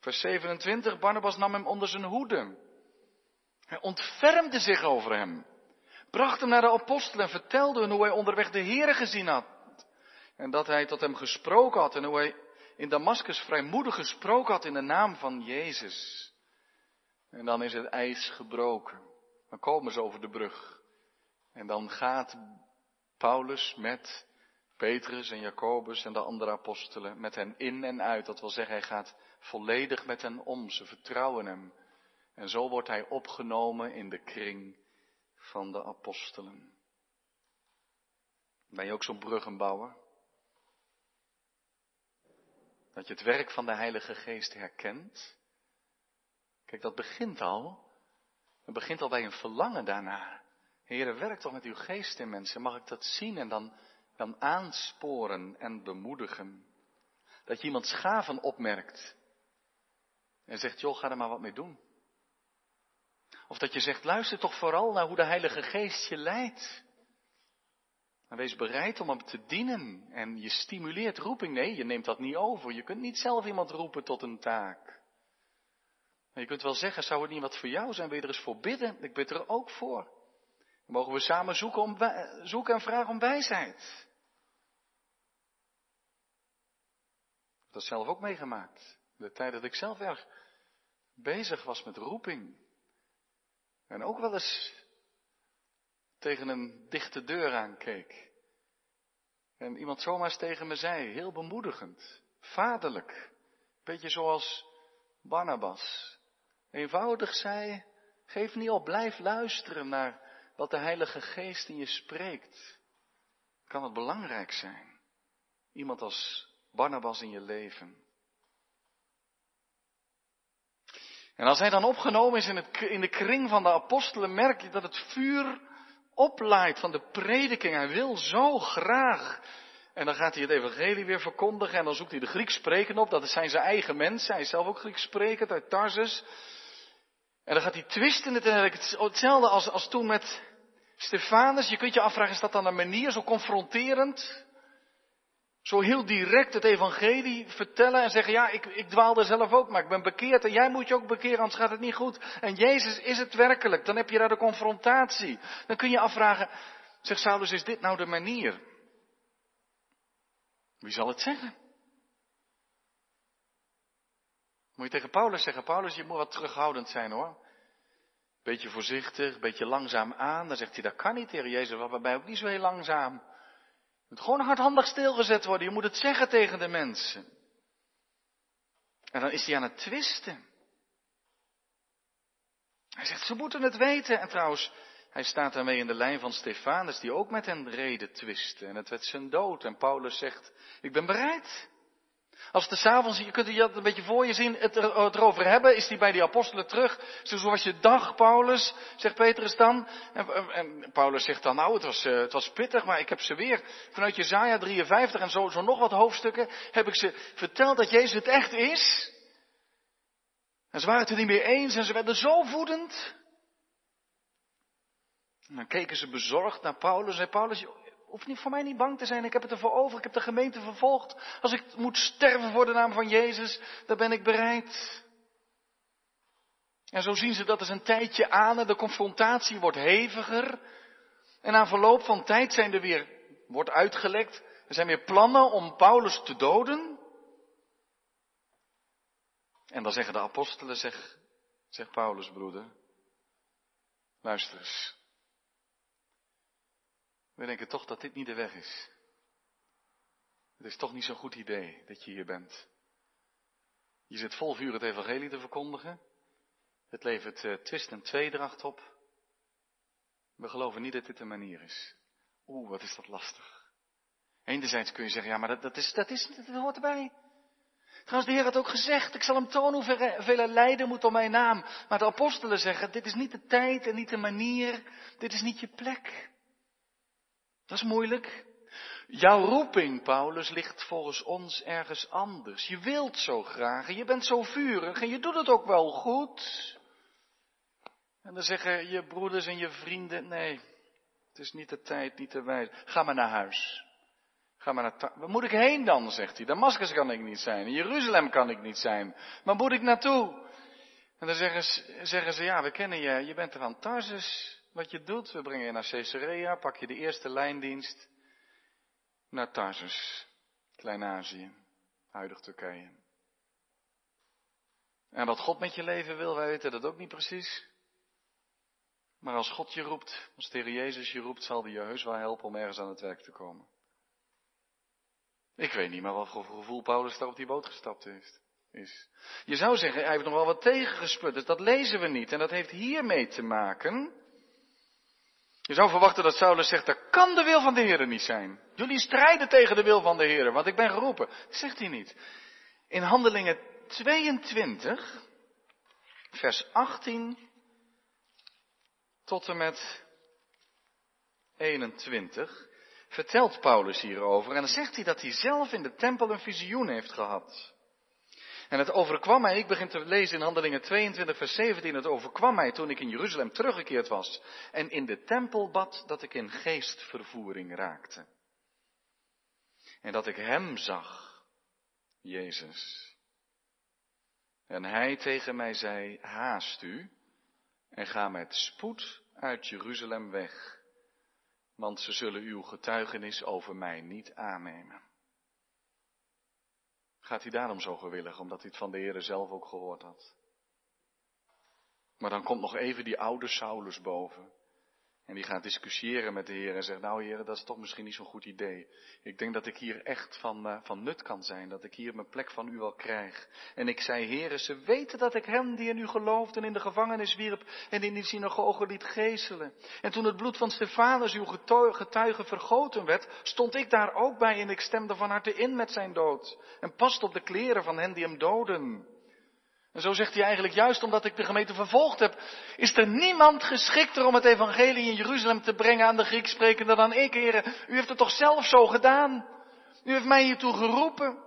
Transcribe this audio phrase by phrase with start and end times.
[0.00, 2.56] Vers 27, Barnabas nam hem onder zijn hoede.
[3.66, 5.46] Hij ontfermde zich over hem.
[6.10, 9.44] Bracht hem naar de apostelen en vertelde hun hoe hij onderweg de Heer gezien had.
[10.36, 12.34] En dat hij tot hem gesproken had en hoe hij
[12.76, 16.30] in Damascus vrijmoedig gesproken had in de naam van Jezus.
[17.36, 19.00] En dan is het ijs gebroken.
[19.48, 20.82] Dan komen ze over de brug.
[21.52, 22.36] En dan gaat
[23.16, 24.26] Paulus met
[24.76, 28.26] Petrus en Jacobus en de andere apostelen met hen in en uit.
[28.26, 30.70] Dat wil zeggen, hij gaat volledig met hen om.
[30.70, 31.72] Ze vertrouwen hem.
[32.34, 34.76] En zo wordt hij opgenomen in de kring
[35.34, 36.72] van de apostelen.
[38.68, 39.96] Ben je ook zo'n bruggenbouwer?
[42.94, 45.36] Dat je het werk van de Heilige Geest herkent
[46.66, 47.84] Kijk, dat begint al.
[48.64, 50.42] Het begint al bij een verlangen daarna.
[50.84, 52.62] Heere, werk toch met uw geest in mensen.
[52.62, 53.72] Mag ik dat zien en dan,
[54.16, 56.64] dan aansporen en bemoedigen?
[57.44, 59.16] Dat je iemand schaven opmerkt.
[60.44, 61.78] En zegt, joh, ga er maar wat mee doen.
[63.48, 66.84] Of dat je zegt, luister toch vooral naar hoe de Heilige Geest je leidt.
[68.28, 70.06] En wees bereid om hem te dienen.
[70.10, 71.52] En je stimuleert roeping.
[71.52, 72.72] Nee, je neemt dat niet over.
[72.72, 74.96] Je kunt niet zelf iemand roepen tot een taak
[76.42, 78.08] je kunt wel zeggen, zou het niet wat voor jou zijn?
[78.08, 79.02] Wil je er eens voor bidden?
[79.02, 80.14] Ik bid er ook voor.
[80.86, 84.06] Mogen we samen zoeken, om, en vragen om wijsheid.
[87.58, 88.98] Ik heb dat zelf ook meegemaakt.
[89.16, 90.26] De tijd dat ik zelf erg
[91.14, 92.56] bezig was met roeping.
[93.86, 94.74] En ook wel eens
[96.18, 98.30] tegen een dichte deur aankeek.
[99.58, 103.32] En iemand zomaar tegen me zei, heel bemoedigend, vaderlijk.
[103.84, 104.64] Beetje zoals
[105.22, 106.15] Barnabas.
[106.76, 107.84] Eenvoudig zei,
[108.26, 110.20] geef niet op, blijf luisteren naar
[110.56, 112.78] wat de Heilige Geest in je spreekt.
[113.66, 115.00] Kan het belangrijk zijn?
[115.72, 118.04] Iemand als Barnabas in je leven.
[121.36, 124.60] En als hij dan opgenomen is in, het, in de kring van de apostelen, merk
[124.60, 125.60] je dat het vuur
[126.14, 127.74] oplaait van de prediking.
[127.74, 129.40] Hij wil zo graag.
[129.94, 132.98] En dan gaat hij het evangelie weer verkondigen en dan zoekt hij de Grieks spreken
[132.98, 133.10] op.
[133.10, 134.32] Dat zijn zijn eigen mensen.
[134.32, 136.24] Hij is zelf ook Grieks sprekend uit Tarsus.
[137.46, 138.34] En dan gaat hij twisten.
[138.34, 138.44] Het
[138.98, 140.42] hetzelfde als, als toen met
[140.96, 141.68] Stefanus.
[141.68, 144.44] Je kunt je afvragen, is dat dan een manier zo confronterend?
[145.62, 149.82] Zo heel direct het evangelie vertellen en zeggen, ja, ik, ik dwaalde zelf ook, maar
[149.82, 152.18] ik ben bekeerd en jij moet je ook bekeren, anders gaat het niet goed.
[152.40, 155.38] En Jezus is het werkelijk, dan heb je daar de confrontatie.
[155.66, 156.48] Dan kun je afvragen,
[157.02, 158.60] zegt Saulus, is dit nou de manier?
[160.78, 161.54] Wie zal het zeggen?
[164.76, 167.44] Moet je tegen Paulus zeggen, Paulus, je moet wat terughoudend zijn hoor.
[168.42, 170.48] Beetje voorzichtig, beetje langzaam aan.
[170.48, 172.60] Dan zegt hij, dat kan niet, Heer Jezus, wat bij mij ook niet zo heel
[172.60, 173.12] langzaam.
[173.14, 175.66] Je moet gewoon hardhandig stilgezet worden.
[175.66, 177.24] Je moet het zeggen tegen de mensen.
[179.10, 180.44] En dan is hij aan het twisten.
[182.90, 184.20] Hij zegt, ze moeten het weten.
[184.20, 184.72] En trouwens,
[185.10, 188.68] hij staat daarmee in de lijn van Stefanus, die ook met hen reden twisten.
[188.68, 189.64] En het werd zijn dood.
[189.64, 191.68] En Paulus zegt, ik ben bereid.
[192.56, 195.76] Als de s'avonds, je kunt je dat een beetje voor je zien, het, erover hebben,
[195.76, 197.00] is hij bij die apostelen terug.
[197.22, 199.88] Zoals je dag, Paulus, zegt Petrus dan.
[200.12, 203.20] En, en Paulus zegt dan, nou, het was, uh, het was pittig, maar ik heb
[203.20, 207.76] ze weer vanuit Jezaja 53 en zo, zo nog wat hoofdstukken, heb ik ze verteld
[207.76, 209.12] dat Jezus het echt is.
[210.70, 213.14] En ze waren het er niet meer eens en ze werden zo voedend.
[215.48, 217.64] En dan keken ze bezorgd naar Paulus en Paulus,
[218.16, 219.24] hoeft niet voor mij niet bang te zijn.
[219.24, 219.98] Ik heb het ervoor over.
[219.98, 221.38] Ik heb de gemeente vervolgd.
[221.40, 225.04] Als ik moet sterven voor de naam van Jezus, dan ben ik bereid.
[226.90, 230.60] En zo zien ze dat eens een tijdje aan en de confrontatie wordt heviger.
[231.40, 233.08] En na verloop van tijd zijn er weer,
[233.46, 236.98] wordt uitgelekt, er zijn weer plannen om Paulus te doden.
[239.66, 241.18] En dan zeggen de apostelen, zeg,
[241.68, 242.64] zegt Paulus broeder,
[244.20, 244.95] luister eens.
[247.36, 248.90] We denken toch dat dit niet de weg is.
[250.56, 252.68] Het is toch niet zo'n goed idee dat je hier bent.
[254.06, 256.00] Je zit vol vuur het evangelie te verkondigen.
[256.90, 258.94] Het levert uh, twist en tweedracht op.
[260.36, 261.94] We geloven niet dat dit de manier is.
[262.46, 263.64] Oeh, wat is dat lastig.
[264.44, 267.12] Enerzijds kun je zeggen, ja, maar dat, dat, is, dat, is, dat hoort erbij.
[268.04, 271.30] Trouwens, de Heer had ook gezegd, ik zal hem tonen hoeveel lijden moet om mijn
[271.30, 271.64] naam.
[271.88, 274.82] Maar de apostelen zeggen, dit is niet de tijd en niet de manier,
[275.18, 276.30] dit is niet je plek.
[277.66, 278.44] Dat is moeilijk.
[279.06, 282.66] Jouw roeping, Paulus, ligt volgens ons ergens anders.
[282.66, 285.90] Je wilt zo graag en je bent zo vurig en je doet het ook wel
[285.90, 286.74] goed.
[288.22, 290.60] En dan zeggen je broeders en je vrienden, nee,
[291.28, 292.72] het is niet de tijd, niet de wijze.
[292.84, 293.84] Ga maar naar huis.
[294.58, 296.46] Ga maar naar Waar moet ik heen dan, zegt hij.
[296.46, 297.66] Damascus kan ik niet zijn.
[297.66, 299.16] In Jeruzalem kan ik niet zijn.
[299.44, 300.44] Maar moet ik naartoe?
[301.18, 303.26] En dan zeggen ze, zeggen ze, ja, we kennen je.
[303.26, 304.60] Je bent er van Tarsus.
[304.76, 308.08] Wat je doet, we brengen je naar Caesarea, pak je de eerste lijndienst
[309.30, 310.26] naar Tarsus,
[310.74, 311.54] Klein-Azië,
[312.10, 312.90] huidig Turkije.
[315.10, 317.68] En wat God met je leven wil, wij weten dat ook niet precies.
[319.18, 322.14] Maar als God je roept, als de Jezus je roept, zal hij je heus wel
[322.14, 323.66] helpen om ergens aan het werk te komen.
[325.54, 328.40] Ik weet niet maar wat voor gevoel Paulus daar op die boot gestapt is.
[328.70, 329.10] is.
[329.44, 332.32] Je zou zeggen, hij heeft nog wel wat tegengesput, dus dat lezen we niet.
[332.32, 334.24] En dat heeft hiermee te maken
[335.66, 338.60] je zou verwachten dat Saulus zegt, dat kan de wil van de Heer niet zijn.
[338.74, 341.26] Jullie strijden tegen de wil van de Heer, want ik ben geroepen.
[341.26, 342.16] Dat zegt hij niet.
[342.88, 345.22] In Handelingen 22,
[346.30, 347.38] vers 18
[349.24, 350.04] tot en met
[351.56, 352.66] 21,
[353.08, 354.50] vertelt Paulus hierover.
[354.52, 357.74] En dan zegt hij dat hij zelf in de tempel een visioen heeft gehad.
[358.68, 362.54] En het overkwam mij, ik begin te lezen in Handelingen 22, vers 17, het overkwam
[362.54, 366.50] mij toen ik in Jeruzalem teruggekeerd was en in de tempel bad dat ik in
[366.50, 368.26] geestvervoering raakte.
[370.00, 371.42] En dat ik hem zag,
[372.20, 373.14] Jezus.
[374.66, 377.10] En hij tegen mij zei, haast u
[377.90, 380.80] en ga met spoed uit Jeruzalem weg,
[381.74, 385.05] want ze zullen uw getuigenis over mij niet aannemen.
[387.26, 390.34] Gaat hij daarom zo gewillig, omdat hij het van de Heer zelf ook gehoord had.
[392.18, 394.52] Maar dan komt nog even die oude Saulus boven.
[395.26, 398.04] En die gaat discussiëren met de Heer en zegt, nou Heer, dat is toch misschien
[398.04, 398.86] niet zo'n goed idee.
[399.22, 402.14] Ik denk dat ik hier echt van, uh, van nut kan zijn, dat ik hier
[402.14, 403.48] mijn plek van u wel krijg.
[403.74, 406.72] En ik zei, Heer, ze weten dat ik hem die in u geloofde en in
[406.72, 409.72] de gevangenis wierp en in die synagoge liet geeselen.
[410.00, 414.60] En toen het bloed van Stefanus, uw getuige, vergoten werd, stond ik daar ook bij
[414.60, 416.58] en ik stemde van harte in met zijn dood.
[416.80, 419.14] En past op de kleren van hen die hem doden.
[419.96, 422.40] En zo zegt hij eigenlijk, juist omdat ik de gemeente vervolgd heb,
[422.76, 426.94] is er niemand geschikter om het evangelie in Jeruzalem te brengen aan de Grieks sprekende
[426.94, 427.74] dan ik, heren.
[427.88, 429.46] U heeft het toch zelf zo gedaan?
[430.04, 431.44] U heeft mij hiertoe geroepen.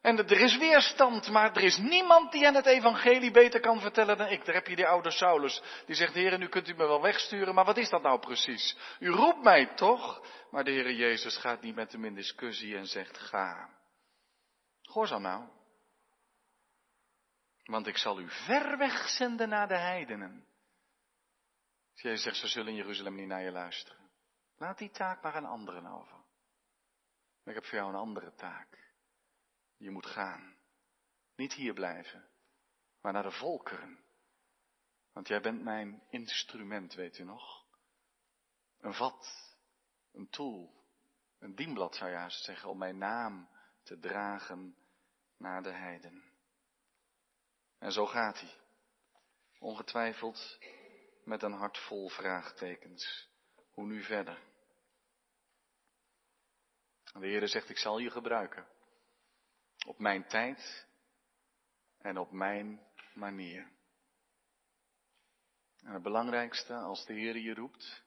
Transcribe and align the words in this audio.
En 0.00 0.18
er 0.18 0.40
is 0.40 0.56
weerstand, 0.56 1.28
maar 1.28 1.56
er 1.56 1.62
is 1.62 1.76
niemand 1.76 2.32
die 2.32 2.46
aan 2.46 2.54
het 2.54 2.66
evangelie 2.66 3.30
beter 3.30 3.60
kan 3.60 3.80
vertellen 3.80 4.16
dan 4.16 4.28
ik. 4.28 4.44
Daar 4.44 4.54
heb 4.54 4.66
je 4.66 4.76
die 4.76 4.86
oude 4.86 5.10
Saulus, 5.10 5.62
die 5.86 5.94
zegt, 5.94 6.14
heren, 6.14 6.38
nu 6.38 6.48
kunt 6.48 6.68
u 6.68 6.74
me 6.74 6.86
wel 6.86 7.02
wegsturen, 7.02 7.54
maar 7.54 7.64
wat 7.64 7.76
is 7.76 7.88
dat 7.88 8.02
nou 8.02 8.18
precies? 8.18 8.76
U 8.98 9.10
roept 9.10 9.42
mij 9.42 9.66
toch? 9.66 10.26
Maar 10.50 10.64
de 10.64 10.70
Heere 10.70 10.96
Jezus 10.96 11.36
gaat 11.36 11.62
niet 11.62 11.74
met 11.74 11.92
hem 11.92 12.04
in 12.04 12.14
discussie 12.14 12.76
en 12.76 12.86
zegt, 12.86 13.18
ga. 13.18 13.68
Gehoorzaam 14.82 15.22
nou. 15.22 15.55
Want 17.66 17.86
ik 17.86 17.96
zal 17.96 18.20
u 18.20 18.28
ver 18.30 18.78
weg 18.78 19.08
zenden 19.08 19.48
naar 19.48 19.68
de 19.68 19.78
heidenen. 19.78 20.46
Jezus 21.92 22.22
zegt, 22.22 22.36
ze 22.36 22.48
zullen 22.48 22.68
in 22.68 22.74
Jeruzalem 22.74 23.14
niet 23.14 23.26
naar 23.26 23.42
je 23.42 23.50
luisteren. 23.50 24.10
Laat 24.56 24.78
die 24.78 24.90
taak 24.90 25.22
maar 25.22 25.34
aan 25.34 25.44
anderen 25.44 25.86
over. 25.86 26.16
ik 27.44 27.54
heb 27.54 27.64
voor 27.64 27.78
jou 27.78 27.88
een 27.88 28.00
andere 28.00 28.34
taak. 28.34 28.94
Je 29.76 29.90
moet 29.90 30.06
gaan. 30.06 30.56
Niet 31.36 31.52
hier 31.52 31.74
blijven, 31.74 32.28
maar 33.00 33.12
naar 33.12 33.22
de 33.22 33.30
volkeren. 33.30 34.04
Want 35.12 35.28
jij 35.28 35.40
bent 35.40 35.62
mijn 35.62 36.02
instrument, 36.10 36.94
weet 36.94 37.18
u 37.18 37.24
nog? 37.24 37.66
Een 38.80 38.94
vat, 38.94 39.54
een 40.12 40.28
tool, 40.28 40.84
een 41.38 41.54
dienblad 41.54 41.94
zou 41.96 42.10
je 42.10 42.16
haast 42.16 42.44
zeggen, 42.44 42.70
om 42.70 42.78
mijn 42.78 42.98
naam 42.98 43.48
te 43.82 43.98
dragen 43.98 44.76
naar 45.36 45.62
de 45.62 45.72
heiden. 45.72 46.35
En 47.78 47.92
zo 47.92 48.06
gaat 48.06 48.40
hij. 48.40 48.54
Ongetwijfeld 49.58 50.58
met 51.24 51.42
een 51.42 51.52
hart 51.52 51.78
vol 51.78 52.08
vraagtekens. 52.08 53.28
Hoe 53.70 53.86
nu 53.86 54.02
verder? 54.02 54.38
De 57.12 57.26
Heer 57.26 57.48
zegt, 57.48 57.68
ik 57.68 57.78
zal 57.78 57.98
je 57.98 58.10
gebruiken. 58.10 58.66
Op 59.86 59.98
mijn 59.98 60.28
tijd 60.28 60.86
en 61.98 62.18
op 62.18 62.30
mijn 62.30 62.86
manier. 63.14 63.72
En 65.82 65.92
het 65.92 66.02
belangrijkste, 66.02 66.74
als 66.74 67.06
de 67.06 67.12
Heer 67.12 67.36
je 67.36 67.54
roept, 67.54 68.04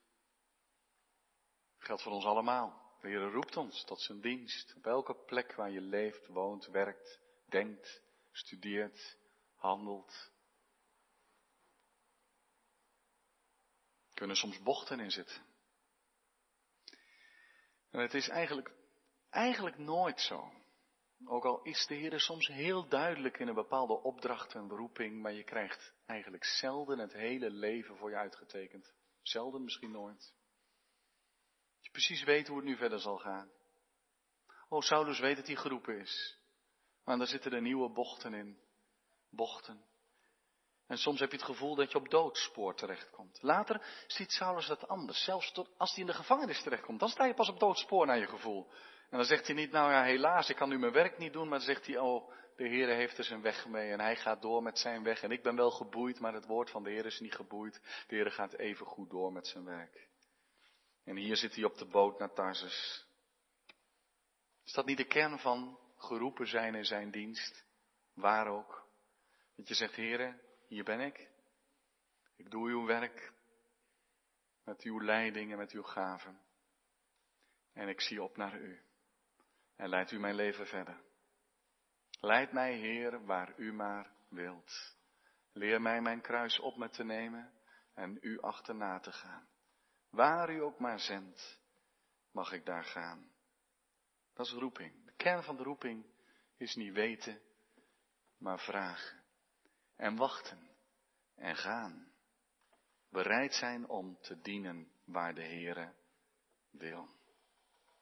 geldt 1.77 2.01
voor 2.01 2.11
ons 2.11 2.25
allemaal. 2.25 2.97
De 3.01 3.07
Heer 3.07 3.31
roept 3.31 3.57
ons 3.57 3.83
tot 3.83 4.01
zijn 4.01 4.21
dienst. 4.21 4.75
Op 4.75 4.85
elke 4.85 5.15
plek 5.15 5.53
waar 5.53 5.71
je 5.71 5.81
leeft, 5.81 6.27
woont, 6.27 6.65
werkt, 6.65 7.19
denkt, 7.45 8.01
studeert, 8.31 9.17
handelt. 9.59 10.31
Kunnen 14.13 14.35
soms 14.35 14.61
bochten 14.61 14.99
in 14.99 15.11
zitten. 15.11 15.45
En 17.89 17.99
het 17.99 18.13
is 18.13 18.27
eigenlijk, 18.27 18.71
eigenlijk 19.29 19.77
nooit 19.77 20.21
zo. 20.21 20.53
Ook 21.25 21.45
al 21.45 21.61
is 21.61 21.85
de 21.87 21.95
Heer 21.95 22.19
soms 22.19 22.47
heel 22.47 22.87
duidelijk 22.87 23.39
in 23.39 23.47
een 23.47 23.55
bepaalde 23.55 23.93
opdracht 23.93 24.55
en 24.55 24.67
beroeping, 24.67 25.21
maar 25.21 25.33
je 25.33 25.43
krijgt 25.43 25.93
eigenlijk 26.05 26.45
zelden 26.45 26.99
het 26.99 27.13
hele 27.13 27.49
leven 27.49 27.97
voor 27.97 28.09
je 28.09 28.15
uitgetekend. 28.15 28.93
Zelden, 29.21 29.63
misschien 29.63 29.91
nooit. 29.91 30.33
Dat 31.75 31.85
je 31.85 31.91
precies 31.91 32.23
weet 32.23 32.47
hoe 32.47 32.57
het 32.57 32.65
nu 32.65 32.77
verder 32.77 32.99
zal 32.99 33.17
gaan. 33.17 33.51
Oh, 34.69 34.81
Saulus 34.81 35.19
weet 35.19 35.35
dat 35.35 35.47
hij 35.47 35.55
geroepen 35.55 35.99
is. 35.99 36.37
Maar 37.03 37.17
daar 37.17 37.27
zitten 37.27 37.51
er 37.51 37.61
nieuwe 37.61 37.89
bochten 37.89 38.33
in 38.33 38.59
bochten. 39.29 39.87
En 40.87 40.97
soms 40.97 41.19
heb 41.19 41.31
je 41.31 41.37
het 41.37 41.45
gevoel 41.45 41.75
dat 41.75 41.91
je 41.91 41.97
op 41.97 42.09
doodspoor 42.09 42.75
terechtkomt. 42.75 43.37
Later 43.41 44.03
ziet 44.07 44.31
Saulus 44.31 44.67
dat 44.67 44.87
anders. 44.87 45.23
Zelfs 45.23 45.51
tot, 45.51 45.69
als 45.77 45.89
hij 45.89 45.99
in 45.99 46.05
de 46.05 46.13
gevangenis 46.13 46.63
terechtkomt, 46.63 46.99
dan 46.99 47.09
sta 47.09 47.25
je 47.25 47.33
pas 47.33 47.49
op 47.49 47.59
doodspoor 47.59 48.05
naar 48.05 48.19
je 48.19 48.27
gevoel. 48.27 48.67
En 49.09 49.17
dan 49.17 49.25
zegt 49.25 49.45
hij 49.47 49.55
niet, 49.55 49.71
nou 49.71 49.91
ja, 49.91 50.03
helaas, 50.03 50.49
ik 50.49 50.55
kan 50.55 50.69
nu 50.69 50.79
mijn 50.79 50.93
werk 50.93 51.17
niet 51.17 51.33
doen. 51.33 51.47
Maar 51.47 51.57
dan 51.57 51.67
zegt 51.67 51.85
hij, 51.85 51.97
oh, 51.97 52.31
de 52.55 52.67
Heer 52.67 52.87
heeft 52.87 53.17
er 53.17 53.23
zijn 53.23 53.41
weg 53.41 53.67
mee 53.67 53.91
en 53.91 53.99
hij 53.99 54.15
gaat 54.15 54.41
door 54.41 54.63
met 54.63 54.79
zijn 54.79 55.03
weg. 55.03 55.23
En 55.23 55.31
ik 55.31 55.43
ben 55.43 55.55
wel 55.55 55.71
geboeid, 55.71 56.19
maar 56.19 56.33
het 56.33 56.45
woord 56.45 56.69
van 56.69 56.83
de 56.83 56.89
Heer 56.89 57.05
is 57.05 57.19
niet 57.19 57.35
geboeid. 57.35 57.81
De 58.07 58.15
Heer 58.15 58.31
gaat 58.31 58.53
even 58.53 58.85
goed 58.85 59.09
door 59.09 59.31
met 59.31 59.47
zijn 59.47 59.65
werk. 59.65 60.07
En 61.03 61.15
hier 61.15 61.35
zit 61.35 61.55
hij 61.55 61.63
op 61.63 61.77
de 61.77 61.85
boot 61.85 62.19
naar 62.19 62.33
Tarsus. 62.33 63.05
Is 64.65 64.73
dat 64.73 64.85
niet 64.85 64.97
de 64.97 65.07
kern 65.07 65.39
van 65.39 65.79
geroepen 65.97 66.47
zijn 66.47 66.75
in 66.75 66.85
zijn 66.85 67.11
dienst? 67.11 67.65
Waar 68.13 68.47
ook? 68.47 68.88
Dat 69.59 69.67
je 69.67 69.73
zegt, 69.73 69.95
heren, 69.95 70.41
hier 70.67 70.83
ben 70.83 70.99
ik. 70.99 71.29
Ik 72.35 72.51
doe 72.51 72.69
uw 72.69 72.85
werk 72.85 73.33
met 74.63 74.81
uw 74.81 75.01
leiding 75.01 75.51
en 75.51 75.57
met 75.57 75.71
uw 75.71 75.83
gaven. 75.83 76.41
En 77.73 77.87
ik 77.87 78.01
zie 78.01 78.23
op 78.23 78.37
naar 78.37 78.59
u. 78.59 78.81
En 79.75 79.89
leidt 79.89 80.11
u 80.11 80.19
mijn 80.19 80.35
leven 80.35 80.67
verder. 80.67 81.01
Leid 82.19 82.51
mij, 82.51 82.73
Heer, 82.73 83.25
waar 83.25 83.53
u 83.57 83.73
maar 83.73 84.11
wilt. 84.29 84.97
Leer 85.51 85.81
mij 85.81 86.01
mijn 86.01 86.21
kruis 86.21 86.59
op 86.59 86.77
me 86.77 86.89
te 86.89 87.03
nemen 87.03 87.53
en 87.93 88.17
u 88.21 88.39
achterna 88.41 88.99
te 88.99 89.11
gaan. 89.11 89.49
Waar 90.09 90.49
u 90.49 90.61
ook 90.61 90.79
maar 90.79 90.99
zendt, 90.99 91.59
mag 92.31 92.51
ik 92.51 92.65
daar 92.65 92.85
gaan. 92.85 93.31
Dat 94.33 94.45
is 94.45 94.51
roeping. 94.51 95.05
De 95.05 95.13
kern 95.15 95.43
van 95.43 95.57
de 95.57 95.63
roeping 95.63 96.05
is 96.57 96.75
niet 96.75 96.93
weten, 96.93 97.41
maar 98.37 98.59
vragen 98.59 99.18
en 99.99 100.15
wachten 100.15 100.69
en 101.35 101.55
gaan. 101.55 102.11
Bereid 103.09 103.53
zijn 103.53 103.87
om 103.87 104.17
te 104.21 104.41
dienen 104.41 104.91
waar 105.05 105.33
de 105.33 105.43
Heere 105.43 105.93
wil. 106.71 107.09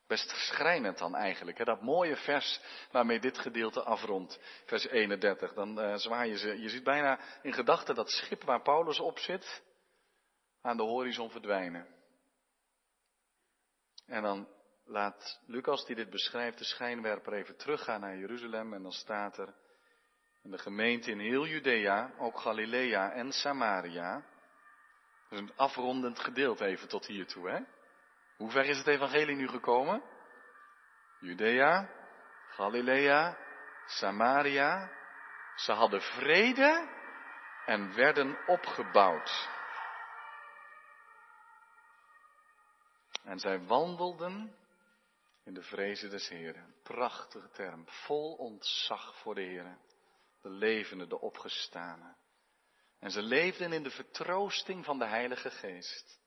Best 0.08 0.30
schrijnend 0.30 0.98
dan 0.98 1.16
eigenlijk, 1.16 1.58
hè? 1.58 1.64
dat 1.64 1.82
mooie 1.82 2.16
vers 2.16 2.62
waarmee 2.92 3.20
dit 3.20 3.38
gedeelte 3.38 3.84
afrondt, 3.84 4.40
vers 4.66 4.88
31. 4.88 5.54
Dan 5.54 5.80
uh, 5.80 5.96
zwaai 5.96 6.32
je 6.32 6.38
ze, 6.38 6.62
je 6.62 6.70
ziet 6.70 6.84
bijna 6.84 7.20
in 7.42 7.54
gedachten 7.54 7.96
dat 7.96 8.10
schip 8.10 8.44
waar 8.44 8.62
Paulus 8.62 9.00
op 9.00 9.20
zit, 9.20 9.64
aan 10.62 10.78
de 10.78 10.84
horizon 10.84 11.30
verdwijnen. 11.30 11.88
En 14.06 14.22
dan 14.22 14.48
laat 14.86 15.40
Lucas, 15.46 15.86
die 15.86 15.96
dit 15.96 16.10
beschrijft, 16.10 16.58
de 16.58 16.64
schijnwerper 16.64 17.34
even 17.34 17.58
teruggaan 17.58 18.00
naar 18.00 18.18
Jeruzalem 18.18 18.74
en 18.74 18.82
dan 18.82 18.92
staat 18.92 19.38
er, 19.38 19.56
en 20.48 20.54
de 20.54 20.60
gemeente 20.60 21.12
in 21.12 21.20
heel 21.20 21.46
Judea, 21.48 22.12
ook 22.18 22.40
Galilea 22.40 23.12
en 23.12 23.32
Samaria. 23.32 24.14
Dat 25.30 25.40
is 25.40 25.40
een 25.40 25.56
afrondend 25.56 26.20
gedeelte 26.20 26.66
even 26.66 26.88
tot 26.88 27.06
hiertoe, 27.06 27.50
hè? 27.50 27.60
Hoe 28.38 28.52
ver 28.52 28.66
is 28.66 28.78
het 28.78 28.88
evangelie 28.88 29.36
nu 29.36 29.48
gekomen? 29.48 30.04
Judea, 31.20 31.90
Galilea, 32.50 33.38
Samaria. 33.86 34.92
Ze 35.56 35.72
hadden 35.72 36.02
vrede 36.02 36.90
en 37.66 37.96
werden 37.96 38.38
opgebouwd. 38.46 39.50
En 43.24 43.40
zij 43.40 43.60
wandelden 43.60 44.56
in 45.44 45.54
de 45.54 45.64
vrezen 45.64 46.10
des 46.10 46.30
Heren. 46.30 46.76
Prachtige 46.84 47.50
term, 47.50 47.84
vol 47.88 48.34
ontzag 48.34 49.18
voor 49.18 49.36
de 49.36 49.42
Heren 49.42 49.80
de 50.48 50.54
levende, 50.54 51.08
de 51.08 51.20
opgestane. 51.20 52.16
En 53.00 53.12
ze 53.12 53.22
leefden 53.22 53.74
in 53.74 53.84
de 53.84 53.90
vertroosting 53.90 54.86
van 54.86 55.00
de 55.00 55.06
Heilige 55.06 55.50
Geest. 55.50 56.20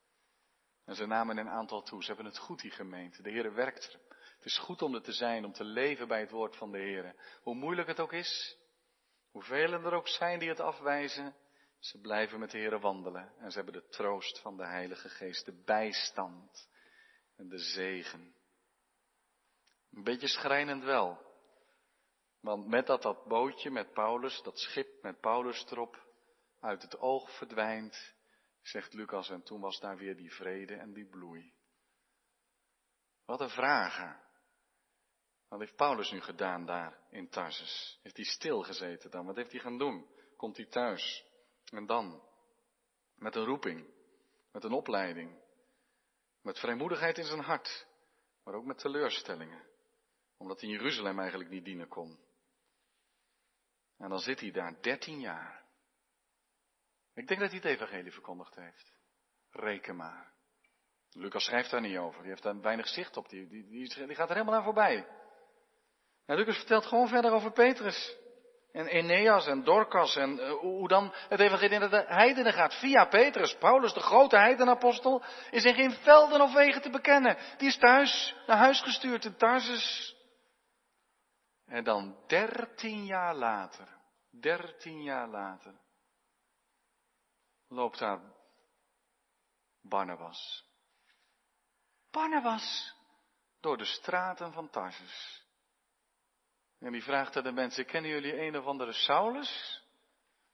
En 0.84 0.94
ze 0.94 1.06
namen 1.06 1.36
een 1.36 1.48
aantal 1.48 1.82
toe. 1.82 2.02
Ze 2.02 2.06
hebben 2.06 2.26
het 2.26 2.38
goed, 2.38 2.60
die 2.60 2.70
gemeente. 2.70 3.22
De 3.22 3.30
Heer 3.30 3.54
werkt 3.54 3.92
er. 3.92 4.00
Het 4.36 4.44
is 4.44 4.58
goed 4.58 4.82
om 4.82 4.94
er 4.94 5.02
te 5.02 5.12
zijn, 5.12 5.44
om 5.44 5.52
te 5.52 5.64
leven 5.64 6.08
bij 6.08 6.20
het 6.20 6.30
woord 6.30 6.56
van 6.56 6.70
de 6.70 6.78
Heer. 6.78 7.14
Hoe 7.42 7.54
moeilijk 7.54 7.88
het 7.88 8.00
ook 8.00 8.12
is, 8.12 8.56
hoeveel 9.30 9.72
er 9.72 9.92
ook 9.92 10.08
zijn 10.08 10.38
die 10.38 10.48
het 10.48 10.60
afwijzen, 10.60 11.34
ze 11.78 12.00
blijven 12.00 12.38
met 12.38 12.50
de 12.50 12.58
Heer 12.58 12.80
wandelen. 12.80 13.32
En 13.38 13.50
ze 13.50 13.56
hebben 13.56 13.82
de 13.82 13.88
troost 13.88 14.40
van 14.40 14.56
de 14.56 14.66
Heilige 14.66 15.08
Geest, 15.08 15.44
de 15.44 15.62
bijstand 15.64 16.68
en 17.36 17.48
de 17.48 17.58
zegen. 17.58 18.34
Een 19.90 20.04
beetje 20.04 20.28
schrijnend 20.28 20.84
wel. 20.84 21.29
Want 22.40 22.66
met 22.66 22.86
dat 22.86 23.02
dat 23.02 23.24
bootje 23.24 23.70
met 23.70 23.92
Paulus, 23.92 24.42
dat 24.42 24.58
schip 24.58 25.02
met 25.02 25.20
Paulus 25.20 25.66
erop, 25.70 26.08
uit 26.60 26.82
het 26.82 26.98
oog 26.98 27.36
verdwijnt, 27.36 28.14
zegt 28.62 28.92
Lucas, 28.92 29.30
en 29.30 29.42
toen 29.42 29.60
was 29.60 29.80
daar 29.80 29.96
weer 29.96 30.16
die 30.16 30.32
vrede 30.32 30.74
en 30.74 30.92
die 30.92 31.06
bloei. 31.06 31.52
Wat 33.24 33.40
een 33.40 33.50
vragen. 33.50 34.20
Wat 35.48 35.60
heeft 35.60 35.76
Paulus 35.76 36.10
nu 36.10 36.20
gedaan 36.20 36.66
daar 36.66 36.98
in 37.10 37.28
Tarsus? 37.28 37.98
Heeft 38.02 38.16
hij 38.16 38.24
stilgezeten 38.24 39.10
dan? 39.10 39.26
Wat 39.26 39.36
heeft 39.36 39.50
hij 39.50 39.60
gaan 39.60 39.78
doen? 39.78 40.06
Komt 40.36 40.56
hij 40.56 40.66
thuis? 40.66 41.24
En 41.64 41.86
dan? 41.86 42.22
Met 43.14 43.36
een 43.36 43.44
roeping, 43.44 43.86
met 44.52 44.64
een 44.64 44.72
opleiding, 44.72 45.40
met 46.42 46.58
vrijmoedigheid 46.58 47.18
in 47.18 47.24
zijn 47.24 47.40
hart, 47.40 47.86
maar 48.44 48.54
ook 48.54 48.64
met 48.64 48.78
teleurstellingen, 48.78 49.62
omdat 50.36 50.60
hij 50.60 50.70
in 50.70 50.76
Jeruzalem 50.76 51.18
eigenlijk 51.18 51.50
niet 51.50 51.64
dienen 51.64 51.88
kon. 51.88 52.18
En 54.00 54.08
dan 54.08 54.18
zit 54.18 54.40
hij 54.40 54.50
daar 54.50 54.74
dertien 54.80 55.20
jaar. 55.20 55.62
Ik 57.14 57.26
denk 57.28 57.40
dat 57.40 57.50
hij 57.50 57.58
het 57.58 57.68
evangelie 57.68 58.12
verkondigd 58.12 58.54
heeft. 58.54 58.92
Reken 59.50 59.96
maar. 59.96 60.32
Lucas 61.12 61.44
schrijft 61.44 61.70
daar 61.70 61.80
niet 61.80 61.96
over. 61.96 62.20
Die 62.20 62.30
heeft 62.30 62.42
daar 62.42 62.60
weinig 62.60 62.88
zicht 62.88 63.16
op. 63.16 63.28
Die, 63.28 63.48
die, 63.48 63.68
die, 63.68 64.14
gaat 64.14 64.28
er 64.28 64.34
helemaal 64.34 64.54
aan 64.54 64.64
voorbij. 64.64 65.06
En 66.26 66.36
Lucas 66.36 66.56
vertelt 66.56 66.86
gewoon 66.86 67.08
verder 67.08 67.32
over 67.32 67.52
Petrus. 67.52 68.16
En 68.72 68.86
Eneas 68.86 69.46
en 69.46 69.64
Dorcas 69.64 70.16
en 70.16 70.38
uh, 70.38 70.50
hoe 70.50 70.88
dan 70.88 71.14
het 71.28 71.40
evangelie 71.40 71.78
naar 71.78 71.90
de 71.90 72.04
heidenen 72.06 72.52
gaat. 72.52 72.74
Via 72.74 73.04
Petrus, 73.04 73.56
Paulus, 73.56 73.92
de 73.92 74.00
grote 74.00 74.36
heidenapostel, 74.36 75.24
is 75.50 75.64
in 75.64 75.74
geen 75.74 75.92
velden 75.92 76.40
of 76.40 76.52
wegen 76.52 76.82
te 76.82 76.90
bekennen. 76.90 77.36
Die 77.56 77.68
is 77.68 77.78
thuis, 77.78 78.36
naar 78.46 78.56
huis 78.56 78.80
gestuurd 78.80 79.24
in 79.24 79.36
Tarsus. 79.36 80.16
En 81.70 81.84
dan 81.84 82.24
dertien 82.26 83.04
jaar 83.04 83.34
later, 83.34 83.88
dertien 84.30 85.02
jaar 85.02 85.28
later, 85.28 85.74
loopt 87.68 87.98
daar 87.98 88.20
Barnabas. 89.80 90.64
Barnabas 92.10 92.94
door 93.60 93.76
de 93.76 93.84
straten 93.84 94.52
van 94.52 94.70
Tarsus. 94.70 95.44
En 96.78 96.92
die 96.92 97.02
vraagt 97.02 97.36
aan 97.36 97.42
de 97.44 97.52
mensen, 97.52 97.86
kennen 97.86 98.10
jullie 98.10 98.40
een 98.40 98.56
of 98.56 98.64
andere 98.64 98.92
Saulus? 98.92 99.82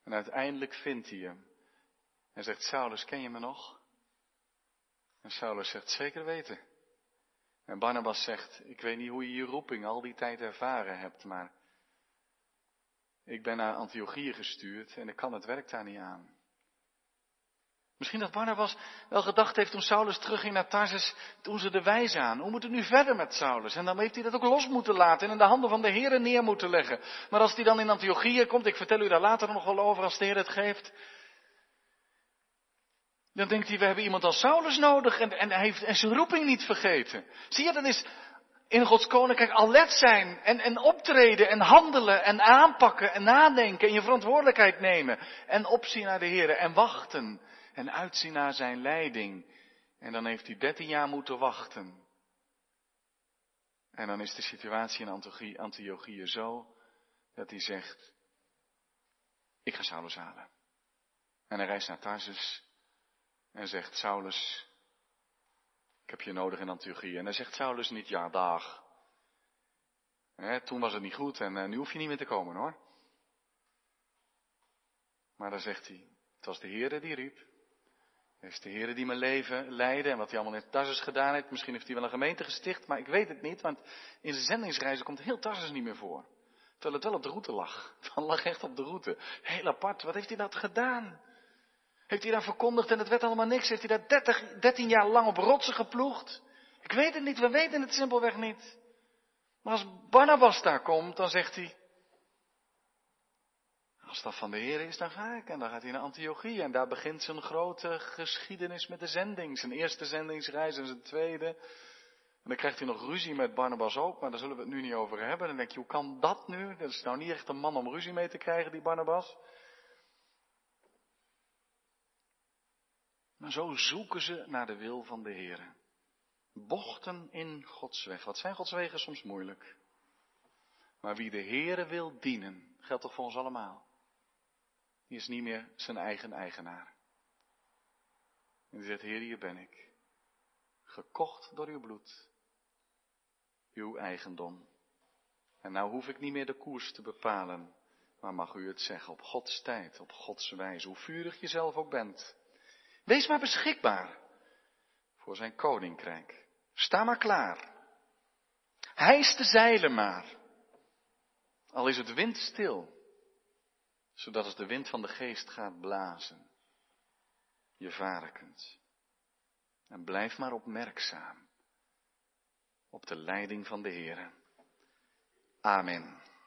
En 0.05 0.15
uiteindelijk 0.15 0.75
vindt 0.75 1.11
hij 1.11 1.19
hem. 1.19 1.47
En 2.33 2.43
zegt, 2.43 2.63
Saulus, 2.63 3.05
ken 3.05 3.21
je 3.21 3.31
me 3.31 3.39
nog? 3.39 3.81
En 5.23 5.31
Saulus 5.31 5.71
zegt, 5.71 5.91
zeker 5.91 6.25
weten. 6.25 6.59
En 7.67 7.79
Barnabas 7.79 8.23
zegt, 8.23 8.61
ik 8.65 8.81
weet 8.81 8.99
niet 8.99 9.11
hoe 9.11 9.29
je 9.29 9.35
je 9.35 9.45
roeping 9.45 9.85
al 9.85 10.01
die 10.01 10.15
tijd 10.15 10.41
ervaren 10.41 10.99
hebt, 10.99 11.25
maar 11.25 11.53
ik 13.25 13.43
ben 13.43 13.57
naar 13.57 13.75
Antiochië 13.75 14.33
gestuurd 14.33 14.97
en 14.97 15.09
ik 15.09 15.17
kan 15.17 15.33
het 15.33 15.45
werk 15.45 15.71
daar 15.71 15.85
niet 15.85 15.99
aan. 15.99 16.35
Misschien 17.99 18.21
dat 18.21 18.31
Barnabas 18.31 18.77
wel 19.09 19.23
gedacht 19.23 19.57
heeft 19.57 19.71
toen 19.71 19.81
Saulus 19.81 20.19
terugging 20.19 20.53
naar 20.53 20.69
Tarsus, 20.69 21.15
toen 21.43 21.59
ze 21.59 21.71
de 21.71 21.83
wijze 21.83 22.19
aan. 22.19 22.39
Hoe 22.39 22.51
moet 22.51 22.63
het 22.63 22.73
nu 22.73 22.83
verder 22.83 23.17
met 23.17 23.35
Saulus? 23.35 23.77
En 23.77 23.85
dan 23.85 23.99
heeft 23.99 24.15
hij 24.15 24.25
dat 24.25 24.35
ook 24.35 24.43
los 24.43 24.69
moeten 24.69 24.95
laten 24.95 25.27
en 25.27 25.33
in 25.33 25.39
de 25.39 25.45
handen 25.45 25.71
van 25.71 25.83
de 25.83 25.91
Heer 25.91 26.21
neer 26.21 26.43
moeten 26.43 26.71
leggen. 26.71 27.01
Maar 27.31 27.41
als 27.41 27.55
hij 27.55 27.65
dan 27.65 27.81
in 27.81 27.91
Antiochië 27.91 28.47
komt, 28.47 28.67
ik 28.67 28.77
vertel 28.77 29.01
u 29.01 29.09
daar 29.09 29.21
later 29.21 29.53
nog 29.53 29.65
wel 29.65 29.79
over 29.79 30.03
als 30.03 30.19
de 30.19 30.25
Heer 30.25 30.37
het 30.37 30.49
geeft. 30.49 30.93
Dan 33.37 33.49
denkt 33.49 33.69
hij, 33.69 33.79
we 33.79 33.85
hebben 33.85 34.05
iemand 34.05 34.25
als 34.25 34.39
Saulus 34.39 34.79
nodig 34.79 35.19
en, 35.19 35.31
en 35.31 35.51
hij 35.51 35.63
heeft 35.63 35.83
en 35.83 35.95
zijn 35.95 36.15
roeping 36.15 36.45
niet 36.45 36.63
vergeten. 36.63 37.25
Zie 37.49 37.65
je, 37.65 37.73
dan 37.73 37.87
is 37.87 38.05
in 38.69 38.85
Gods 38.85 39.07
koninkrijk 39.07 39.51
alert 39.51 39.91
zijn 39.91 40.41
en, 40.43 40.61
en 40.61 40.79
optreden 40.79 41.49
en 41.49 41.61
handelen 41.61 42.25
en 42.25 42.41
aanpakken 42.41 43.13
en 43.13 43.23
nadenken 43.23 43.89
en 43.89 43.95
je 43.95 44.03
verantwoordelijkheid 44.03 44.81
nemen. 44.81 45.19
En 45.47 45.67
opzien 45.67 46.05
naar 46.05 46.19
de 46.19 46.27
Heer 46.27 46.51
en 46.51 46.73
wachten 46.73 47.41
en 47.75 47.93
uitzien 47.93 48.33
naar 48.33 48.53
zijn 48.53 48.83
leiding. 48.83 49.55
En 49.99 50.13
dan 50.13 50.27
heeft 50.27 50.47
hij 50.47 50.57
dertien 50.57 50.89
jaar 50.89 51.09
moeten 51.09 51.39
wachten. 51.39 52.05
En 53.91 54.07
dan 54.07 54.21
is 54.21 54.35
de 54.35 54.43
situatie 54.43 55.07
in 55.07 55.57
Antiochieën 55.57 56.27
zo 56.29 56.67
dat 57.35 57.51
hij 57.51 57.61
zegt, 57.61 58.13
ik 59.63 59.75
ga 59.75 59.83
Saulus 59.83 60.15
halen. 60.15 60.49
En 61.49 61.59
hij 61.59 61.67
reist 61.67 61.89
naar 61.89 61.99
Tarsus 61.99 62.66
en 63.57 63.69
zegt, 63.69 63.97
Saulus, 63.97 64.69
ik 66.05 66.11
heb 66.11 66.21
je 66.21 66.33
nodig 66.33 66.59
in 66.59 66.69
Antiochieën. 66.69 67.19
En 67.19 67.25
dan 67.25 67.33
zegt 67.33 67.55
Saulus 67.55 67.91
niet, 67.91 68.09
ja, 68.09 68.29
dag. 68.29 68.85
toen 70.65 70.81
was 70.81 70.93
het 70.93 71.03
niet 71.03 71.15
goed 71.15 71.41
en 71.41 71.57
uh, 71.57 71.65
nu 71.65 71.77
hoef 71.77 71.93
je 71.93 71.99
niet 71.99 72.09
meer 72.09 72.17
te 72.17 72.25
komen 72.25 72.57
hoor. 72.57 72.77
Maar 75.37 75.51
dan 75.51 75.61
zegt 75.61 75.89
hij, 75.89 76.09
het 76.37 76.47
was 76.47 76.61
de 76.61 76.69
Heer 76.69 77.01
die 77.01 77.15
riep. 77.15 77.39
Het 78.41 78.53
is 78.53 78.61
de 78.61 78.69
Heer 78.69 78.95
die 78.95 79.07
mijn 79.07 79.19
leven 79.19 79.71
leidde 79.71 80.11
en 80.11 80.19
wat 80.19 80.31
hij 80.31 80.41
allemaal 80.41 80.61
in 80.61 80.71
Tarsus 80.71 81.01
gedaan 81.01 81.35
heeft. 81.35 81.51
Misschien 81.51 81.73
heeft 81.73 81.87
hij 81.87 81.95
wel 81.95 82.05
een 82.05 82.11
gemeente 82.11 82.45
gesticht, 82.45 82.87
maar 82.87 82.99
ik 82.99 83.07
weet 83.07 83.29
het 83.29 83.43
niet, 83.43 83.61
want 83.61 83.81
in 84.21 84.33
zijn 84.33 84.47
zendingsreizen 84.47 85.05
komt 85.05 85.21
heel 85.21 85.39
Tarsus 85.39 85.71
niet 85.71 85.85
meer 85.85 85.97
voor. 85.97 86.25
Terwijl 86.73 86.95
het 86.95 87.05
wel 87.05 87.15
op 87.15 87.23
de 87.23 87.29
route 87.29 87.53
lag. 87.53 87.97
Het 88.01 88.25
lag 88.25 88.45
echt 88.45 88.63
op 88.63 88.77
de 88.77 88.83
route. 88.83 89.19
Heel 89.43 89.67
apart, 89.67 90.03
wat 90.03 90.15
heeft 90.15 90.29
hij 90.29 90.37
dat 90.37 90.55
gedaan? 90.55 91.21
Heeft 92.07 92.23
hij 92.23 92.33
daar 92.33 92.43
verkondigd 92.43 92.91
en 92.91 92.99
het 92.99 93.09
werd 93.09 93.23
allemaal 93.23 93.47
niks? 93.47 93.69
Heeft 93.69 93.89
hij 93.89 93.99
daar 93.99 94.09
30, 94.09 94.43
13 94.61 94.89
jaar 94.89 95.09
lang 95.09 95.27
op 95.27 95.37
rotsen 95.37 95.75
geploegd? 95.75 96.43
Ik 96.81 96.93
weet 96.93 97.15
het 97.15 97.23
niet, 97.23 97.39
we 97.39 97.49
weten 97.49 97.81
het 97.81 97.93
simpelweg 97.93 98.37
niet. 98.37 98.79
Maar 99.63 99.73
als 99.73 99.87
Barnabas 100.11 100.63
daar 100.63 100.83
komt, 100.83 101.17
dan 101.17 101.29
zegt 101.29 101.55
hij, 101.55 101.75
als 104.07 104.23
dat 104.23 104.39
van 104.39 104.51
de 104.51 104.59
Heer 104.59 104.81
is, 104.81 104.97
dan 104.97 105.11
ga 105.11 105.35
ik. 105.35 105.49
En 105.49 105.59
dan 105.59 105.71
gaat 105.71 105.83
hij 105.83 105.91
naar 105.91 106.01
Antiochie. 106.01 106.63
En 106.63 106.73
daar 106.73 106.89
begint 106.89 107.23
zijn 107.23 107.43
grote 107.43 107.99
geschiedenis 107.99 108.87
met 108.87 109.01
de 109.01 109.07
zending. 109.07 109.59
Zijn 109.59 109.73
eerste 109.73 110.05
zendingsreis 110.05 110.77
en 110.77 110.87
zijn 110.87 111.03
tweede. 111.03 111.47
En 111.47 112.53
dan 112.53 112.57
krijgt 112.57 112.79
hij 112.79 112.87
nog 112.87 113.01
ruzie 113.01 113.35
met 113.35 113.55
Barnabas 113.55 113.97
ook, 113.97 114.21
maar 114.21 114.31
daar 114.31 114.39
zullen 114.39 114.57
we 114.57 114.63
het 114.63 114.71
nu 114.71 114.81
niet 114.81 114.95
over 114.95 115.27
hebben. 115.27 115.47
Dan 115.49 115.57
denk 115.57 115.71
je, 115.71 115.79
hoe 115.79 115.87
kan 115.87 116.21
dat 116.21 116.49
nu? 116.49 116.77
Dat 116.77 116.91
is 116.91 117.03
nou 117.03 117.17
niet 117.17 117.31
echt 117.31 117.49
een 117.49 117.57
man 117.57 117.77
om 117.77 117.89
ruzie 117.89 118.13
mee 118.13 118.29
te 118.29 118.39
krijgen, 118.39 118.73
die 118.73 118.83
Barnabas. 118.83 119.37
Zo 123.49 123.75
zoeken 123.75 124.21
ze 124.21 124.45
naar 124.47 124.67
de 124.67 124.77
wil 124.77 125.03
van 125.05 125.23
de 125.23 125.31
Heer. 125.31 125.75
Bochten 126.53 127.29
in 127.31 127.65
Gods 127.65 128.05
weg. 128.05 128.25
Wat 128.25 128.39
zijn 128.39 128.55
Gods 128.55 128.71
wegen 128.71 128.99
soms 128.99 129.23
moeilijk. 129.23 129.77
Maar 131.01 131.17
wie 131.17 131.31
de 131.31 131.43
Heere 131.43 131.87
wil 131.87 132.21
dienen, 132.21 132.77
geldt 132.79 133.03
toch 133.03 133.15
voor 133.15 133.25
ons 133.25 133.37
allemaal. 133.37 133.87
Die 135.07 135.19
is 135.19 135.29
niet 135.29 135.43
meer 135.43 135.69
zijn 135.77 135.97
eigen 135.97 136.33
eigenaar. 136.33 136.95
En 138.71 138.79
die 138.79 138.87
zegt, 138.87 139.03
Heer, 139.03 139.21
hier 139.21 139.39
ben 139.39 139.57
ik. 139.57 139.91
Gekocht 140.83 141.57
door 141.57 141.67
uw 141.67 141.81
bloed. 141.81 142.29
Uw 143.75 143.97
eigendom. 143.97 144.69
En 145.61 145.73
nou 145.73 145.91
hoef 145.91 146.09
ik 146.09 146.21
niet 146.21 146.33
meer 146.33 146.47
de 146.47 146.57
koers 146.57 146.93
te 146.93 147.03
bepalen. 147.03 147.75
Maar 148.21 148.35
mag 148.35 148.55
u 148.55 148.69
het 148.69 148.81
zeggen 148.81 149.13
op 149.13 149.21
Gods 149.21 149.63
tijd, 149.63 150.01
op 150.01 150.13
Gods 150.13 150.51
wijze, 150.51 150.87
hoe 150.87 150.97
vurig 150.97 151.41
je 151.41 151.49
zelf 151.49 151.75
ook 151.75 151.91
bent. 151.91 152.37
Wees 153.07 153.27
maar 153.27 153.39
beschikbaar 153.39 154.19
voor 155.17 155.37
zijn 155.37 155.55
koninkrijk. 155.55 156.49
Sta 156.75 157.05
maar 157.05 157.19
klaar. 157.19 157.75
Hijs 158.95 159.37
de 159.37 159.45
zeilen 159.45 159.95
maar. 159.95 160.37
Al 161.67 161.89
is 161.89 161.97
het 161.97 162.15
windstil, 162.15 162.89
zodat 164.15 164.45
als 164.45 164.57
de 164.57 164.67
wind 164.67 164.89
van 164.89 165.03
de 165.03 165.09
geest 165.09 165.51
gaat 165.51 165.81
blazen, 165.81 166.51
je 167.77 167.91
varen. 167.91 168.55
En 169.89 170.05
blijf 170.05 170.39
maar 170.39 170.53
opmerkzaam 170.53 171.49
op 172.91 173.07
de 173.07 173.17
leiding 173.17 173.67
van 173.67 173.83
de 173.83 173.89
Heer. 173.89 174.33
Amen. 175.61 176.21